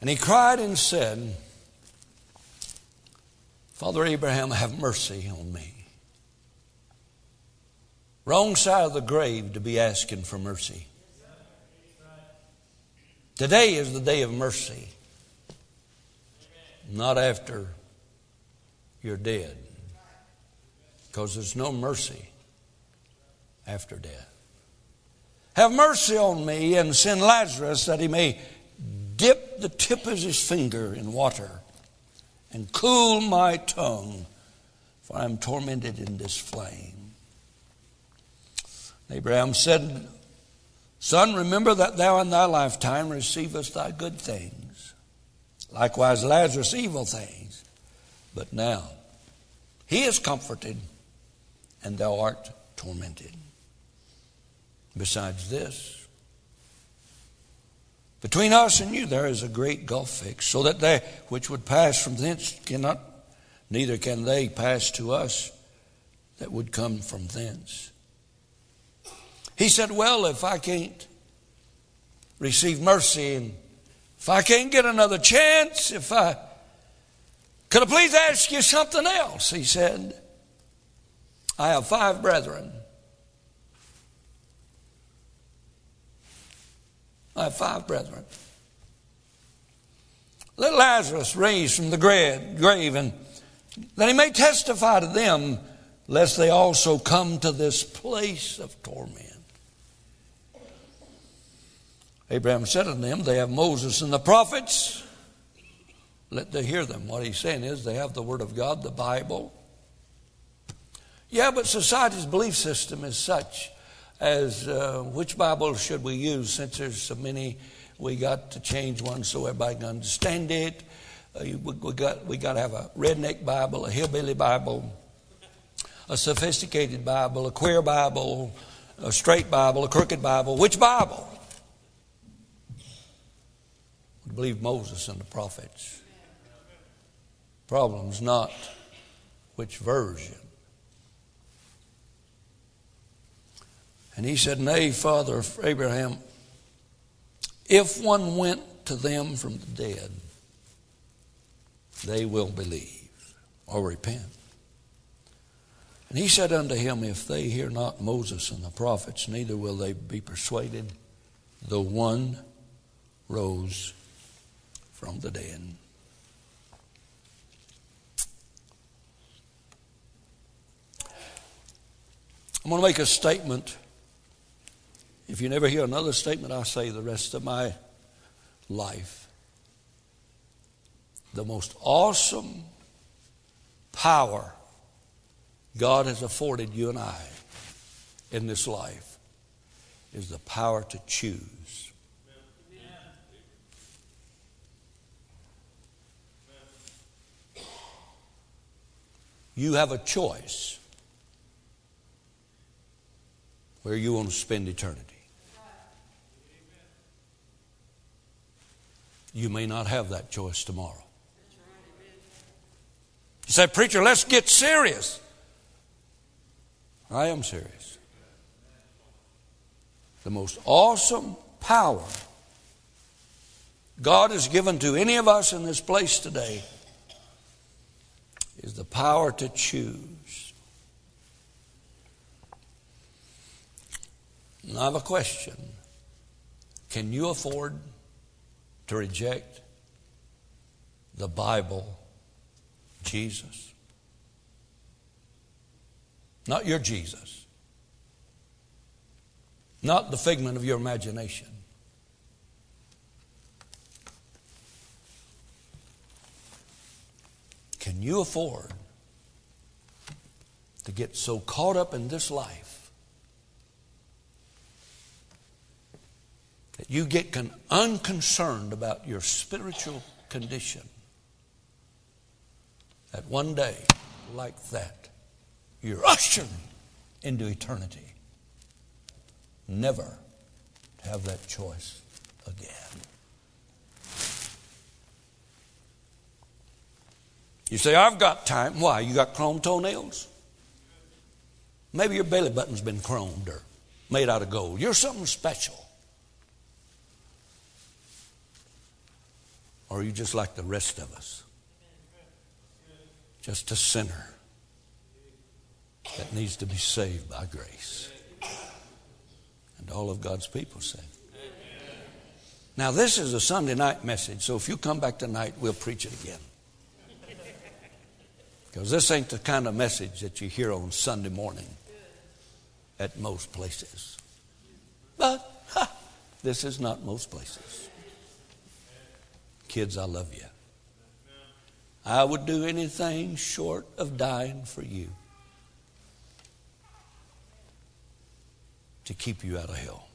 And 0.00 0.10
he 0.10 0.16
cried 0.16 0.60
and 0.60 0.78
said, 0.78 1.36
Father 3.74 4.04
Abraham, 4.04 4.50
have 4.50 4.78
mercy 4.78 5.30
on 5.30 5.52
me. 5.52 5.74
Wrong 8.24 8.56
side 8.56 8.84
of 8.84 8.94
the 8.94 9.00
grave 9.00 9.52
to 9.52 9.60
be 9.60 9.78
asking 9.78 10.22
for 10.22 10.38
mercy. 10.38 10.86
Today 13.36 13.74
is 13.74 13.92
the 13.92 14.00
day 14.00 14.22
of 14.22 14.32
mercy 14.32 14.88
not 16.90 17.18
after 17.18 17.68
you're 19.02 19.16
dead. 19.16 19.56
Because 21.08 21.34
there's 21.34 21.56
no 21.56 21.72
mercy 21.72 22.28
after 23.66 23.96
death. 23.96 24.34
Have 25.54 25.72
mercy 25.72 26.16
on 26.16 26.44
me 26.44 26.76
and 26.76 26.94
send 26.94 27.22
Lazarus 27.22 27.86
that 27.86 28.00
he 28.00 28.08
may 28.08 28.38
dip 29.16 29.60
the 29.60 29.68
tip 29.68 30.06
of 30.06 30.18
his 30.18 30.40
finger 30.46 30.94
in 30.94 31.12
water 31.12 31.50
and 32.52 32.70
cool 32.72 33.20
my 33.20 33.56
tongue, 33.56 34.26
for 35.02 35.16
I 35.16 35.24
am 35.24 35.38
tormented 35.38 35.98
in 35.98 36.18
this 36.18 36.36
flame. 36.36 37.12
Abraham 39.10 39.54
said, 39.54 40.08
Son, 40.98 41.34
remember 41.34 41.74
that 41.74 41.96
thou 41.96 42.20
in 42.20 42.30
thy 42.30 42.44
lifetime 42.44 43.08
receivest 43.08 43.74
thy 43.74 43.90
good 43.90 44.20
things 44.20 44.66
Likewise, 45.76 46.24
Lazarus, 46.24 46.74
evil 46.74 47.04
things. 47.04 47.64
But 48.34 48.52
now, 48.52 48.84
he 49.86 50.04
is 50.04 50.18
comforted, 50.18 50.76
and 51.82 51.98
thou 51.98 52.20
art 52.20 52.50
tormented. 52.76 53.32
Besides 54.96 55.50
this, 55.50 56.05
between 58.20 58.52
us 58.52 58.80
and 58.80 58.94
you 58.94 59.06
there 59.06 59.26
is 59.26 59.42
a 59.42 59.48
great 59.48 59.86
gulf 59.86 60.10
fixed, 60.10 60.50
so 60.50 60.62
that 60.64 60.80
they 60.80 61.02
which 61.28 61.50
would 61.50 61.64
pass 61.64 62.02
from 62.02 62.16
thence 62.16 62.58
cannot, 62.64 63.00
neither 63.70 63.98
can 63.98 64.24
they 64.24 64.48
pass 64.48 64.90
to 64.92 65.12
us 65.12 65.52
that 66.38 66.52
would 66.52 66.72
come 66.72 66.98
from 66.98 67.26
thence. 67.28 67.92
He 69.56 69.68
said, 69.68 69.90
Well, 69.90 70.26
if 70.26 70.44
I 70.44 70.58
can't 70.58 71.06
receive 72.38 72.80
mercy 72.80 73.34
and 73.34 73.54
if 74.18 74.28
I 74.28 74.42
can't 74.42 74.70
get 74.72 74.84
another 74.84 75.18
chance, 75.18 75.90
if 75.90 76.12
I 76.12 76.36
could 77.68 77.82
I 77.82 77.86
please 77.86 78.14
ask 78.14 78.50
you 78.52 78.62
something 78.62 79.06
else? 79.06 79.50
He 79.50 79.64
said, 79.64 80.20
I 81.58 81.68
have 81.68 81.86
five 81.86 82.22
brethren. 82.22 82.72
I 87.36 87.44
have 87.44 87.56
five 87.56 87.86
brethren. 87.86 88.24
Let 90.56 90.72
Lazarus 90.72 91.36
raise 91.36 91.76
from 91.76 91.90
the 91.90 91.98
grave, 91.98 92.94
and 92.94 93.12
that 93.96 94.08
he 94.08 94.14
may 94.14 94.30
testify 94.30 95.00
to 95.00 95.06
them, 95.06 95.58
lest 96.08 96.38
they 96.38 96.48
also 96.48 96.98
come 96.98 97.38
to 97.40 97.52
this 97.52 97.84
place 97.84 98.58
of 98.58 98.82
torment. 98.82 99.22
Abraham 102.30 102.66
said 102.66 102.86
unto 102.86 103.02
them, 103.02 103.22
They 103.22 103.36
have 103.36 103.50
Moses 103.50 104.00
and 104.00 104.12
the 104.12 104.18
prophets. 104.18 105.04
let 106.30 106.50
they 106.50 106.64
hear 106.64 106.84
them. 106.84 107.06
What 107.06 107.24
he's 107.24 107.38
saying 107.38 107.62
is 107.62 107.84
they 107.84 107.94
have 107.94 108.14
the 108.14 108.22
Word 108.22 108.40
of 108.40 108.56
God, 108.56 108.82
the 108.82 108.90
Bible. 108.90 109.52
Yeah, 111.28 111.50
but 111.50 111.66
society's 111.66 112.26
belief 112.26 112.54
system 112.54 113.04
is 113.04 113.16
such 113.16 113.70
as 114.20 114.66
uh, 114.66 115.02
which 115.02 115.36
Bible 115.36 115.74
should 115.74 116.02
we 116.02 116.14
use 116.14 116.52
since 116.52 116.78
there's 116.78 117.00
so 117.00 117.14
many. 117.14 117.58
We 117.98 118.16
got 118.16 118.52
to 118.52 118.60
change 118.60 119.02
one 119.02 119.24
so 119.24 119.46
everybody 119.46 119.76
can 119.76 119.84
understand 119.84 120.50
it. 120.50 120.82
Uh, 121.34 121.44
we, 121.62 121.72
we, 121.74 121.92
got 121.92 122.26
we 122.26 122.36
got 122.36 122.54
to 122.54 122.60
have 122.60 122.72
a 122.72 122.90
redneck 122.96 123.44
Bible, 123.44 123.86
a 123.86 123.90
hillbilly 123.90 124.34
Bible, 124.34 124.92
a 126.08 126.16
sophisticated 126.16 127.04
Bible, 127.04 127.46
a 127.46 127.50
queer 127.50 127.82
Bible, 127.82 128.54
a 128.98 129.12
straight 129.12 129.50
Bible, 129.50 129.84
a 129.84 129.88
crooked 129.88 130.22
Bible. 130.22 130.56
Which 130.56 130.78
Bible? 130.78 131.28
We 134.26 134.34
believe 134.34 134.62
Moses 134.62 135.08
and 135.08 135.20
the 135.20 135.24
prophets. 135.24 136.02
Problem's 137.66 138.22
not 138.22 138.52
which 139.56 139.78
version. 139.78 140.45
And 144.16 144.24
he 144.24 144.36
said, 144.36 144.58
Nay, 144.58 144.90
father 144.92 145.42
Abraham, 145.62 146.16
if 147.68 148.02
one 148.02 148.36
went 148.36 148.86
to 148.86 148.96
them 148.96 149.36
from 149.36 149.58
the 149.58 149.66
dead, 149.66 150.10
they 152.04 152.24
will 152.24 152.50
believe 152.50 153.34
or 153.66 153.82
repent. 153.82 154.22
And 156.08 156.18
he 156.18 156.28
said 156.28 156.52
unto 156.52 156.74
him, 156.74 157.02
If 157.04 157.26
they 157.26 157.48
hear 157.48 157.68
not 157.68 158.00
Moses 158.00 158.50
and 158.50 158.64
the 158.64 158.70
prophets, 158.70 159.28
neither 159.28 159.56
will 159.56 159.76
they 159.76 159.92
be 159.92 160.20
persuaded, 160.20 160.92
though 161.66 161.80
one 161.80 162.38
rose 163.28 163.92
from 164.92 165.20
the 165.20 165.30
dead. 165.30 165.60
I'm 172.64 172.70
going 172.70 172.82
to 172.82 172.88
make 172.88 172.98
a 172.98 173.06
statement. 173.06 173.76
If 175.28 175.40
you 175.40 175.48
never 175.48 175.68
hear 175.68 175.84
another 175.84 176.12
statement, 176.12 176.52
I 176.52 176.62
say 176.62 176.90
the 176.90 177.02
rest 177.02 177.34
of 177.34 177.42
my 177.42 177.74
life. 178.68 179.28
The 181.34 181.44
most 181.44 181.74
awesome 181.80 182.64
power 183.92 184.52
God 185.76 186.06
has 186.06 186.22
afforded 186.22 186.72
you 186.72 186.88
and 186.88 186.98
I 186.98 187.20
in 188.30 188.46
this 188.46 188.66
life 188.66 189.18
is 190.14 190.28
the 190.28 190.38
power 190.40 190.82
to 190.82 191.00
choose. 191.06 191.92
You 199.54 199.72
have 199.72 199.90
a 199.90 199.98
choice 199.98 200.78
where 203.82 203.96
you 203.96 204.12
want 204.12 204.28
to 204.28 204.34
spend 204.34 204.68
eternity. 204.68 205.15
You 209.36 209.50
may 209.50 209.66
not 209.66 209.86
have 209.88 210.08
that 210.08 210.30
choice 210.30 210.64
tomorrow. 210.64 211.04
You 213.46 213.52
say, 213.52 213.66
Preacher, 213.66 214.02
let's 214.02 214.24
get 214.24 214.48
serious. 214.48 215.20
I 217.10 217.26
am 217.26 217.42
serious. 217.42 217.98
The 220.24 220.30
most 220.30 220.58
awesome 220.64 221.36
power 221.60 222.02
God 224.00 224.30
has 224.30 224.48
given 224.48 224.78
to 224.78 224.94
any 224.94 225.16
of 225.16 225.28
us 225.28 225.52
in 225.52 225.66
this 225.66 225.82
place 225.82 226.18
today 226.18 226.64
is 228.62 228.72
the 228.72 228.84
power 228.84 229.32
to 229.32 229.50
choose. 229.50 230.54
And 234.66 234.78
I 234.78 234.84
have 234.84 234.94
a 234.94 235.00
question. 235.00 235.56
Can 236.88 237.12
you 237.12 237.28
afford 237.28 237.78
to 238.86 238.96
reject 238.96 239.60
the 241.16 241.28
Bible, 241.28 241.98
Jesus? 243.02 243.72
Not 246.46 246.66
your 246.66 246.78
Jesus. 246.78 247.46
Not 249.82 250.10
the 250.10 250.16
figment 250.16 250.56
of 250.56 250.64
your 250.64 250.76
imagination. 250.76 251.48
Can 257.80 258.02
you 258.02 258.20
afford 258.20 258.72
to 260.84 260.92
get 260.92 261.16
so 261.16 261.38
caught 261.40 261.76
up 261.76 261.94
in 261.94 262.08
this 262.08 262.30
life 262.30 262.85
that 266.76 266.90
you 266.90 267.06
get 267.06 267.32
con- 267.32 267.52
unconcerned 267.70 268.72
about 268.72 269.06
your 269.06 269.20
spiritual 269.20 270.02
condition? 270.28 270.82
That 273.12 273.24
one 273.26 273.54
day, 273.54 273.76
like 274.34 274.60
that, 274.70 275.08
you're 275.80 276.04
ushered 276.06 276.48
into 277.22 277.46
eternity. 277.46 278.12
Never 279.68 280.18
to 281.02 281.08
have 281.08 281.24
that 281.24 281.46
choice 281.46 282.00
again. 282.46 282.70
You 287.70 287.78
say, 287.78 287.94
I've 287.94 288.18
got 288.18 288.46
time. 288.46 288.80
Why? 288.80 289.00
You 289.00 289.14
got 289.14 289.34
chrome 289.34 289.60
toenails? 289.60 290.28
Maybe 291.92 292.14
your 292.14 292.24
belly 292.24 292.50
button's 292.50 292.80
been 292.80 292.98
chromed 292.98 293.48
or 293.48 293.62
made 294.10 294.28
out 294.28 294.42
of 294.42 294.50
gold. 294.50 294.80
You're 294.80 294.94
something 294.94 295.26
special. 295.26 295.85
Or 299.88 300.00
are 300.00 300.02
you 300.02 300.12
just 300.12 300.34
like 300.34 300.54
the 300.54 300.62
rest 300.62 300.98
of 300.98 301.12
us? 301.14 301.44
Just 303.42 303.70
a 303.70 303.76
sinner 303.76 304.34
that 306.18 306.32
needs 306.32 306.56
to 306.56 306.66
be 306.66 306.76
saved 306.76 307.30
by 307.30 307.46
grace. 307.46 308.10
And 309.78 309.90
all 309.90 310.10
of 310.10 310.20
God's 310.20 310.46
people 310.46 310.80
say. 310.80 311.00
Now, 312.76 312.90
this 312.90 313.18
is 313.18 313.32
a 313.32 313.40
Sunday 313.40 313.74
night 313.74 314.04
message, 314.04 314.42
so 314.42 314.56
if 314.56 314.68
you 314.68 314.76
come 314.76 315.00
back 315.00 315.18
tonight, 315.18 315.54
we'll 315.60 315.72
preach 315.72 316.04
it 316.04 316.12
again. 316.22 316.38
Because 318.66 318.90
this 318.90 319.10
ain't 319.10 319.30
the 319.30 319.38
kind 319.38 319.66
of 319.66 319.74
message 319.74 320.20
that 320.20 320.40
you 320.42 320.48
hear 320.48 320.72
on 320.72 320.92
Sunday 320.92 321.30
morning 321.30 321.66
at 322.98 323.18
most 323.18 323.52
places. 323.52 324.18
But 325.16 325.64
ha, 325.68 325.90
this 326.42 326.64
is 326.64 326.78
not 326.78 327.02
most 327.02 327.30
places. 327.30 327.88
Kids, 329.68 329.96
I 329.96 330.04
love 330.04 330.34
you. 330.34 330.44
I 332.04 332.22
would 332.22 332.46
do 332.46 332.64
anything 332.64 333.36
short 333.36 333.86
of 333.98 334.16
dying 334.16 334.64
for 334.64 334.82
you. 334.82 335.08
to 339.06 339.14
keep 339.14 339.44
you 339.44 339.56
out 339.56 339.70
of 339.70 339.76
hell. 339.76 340.05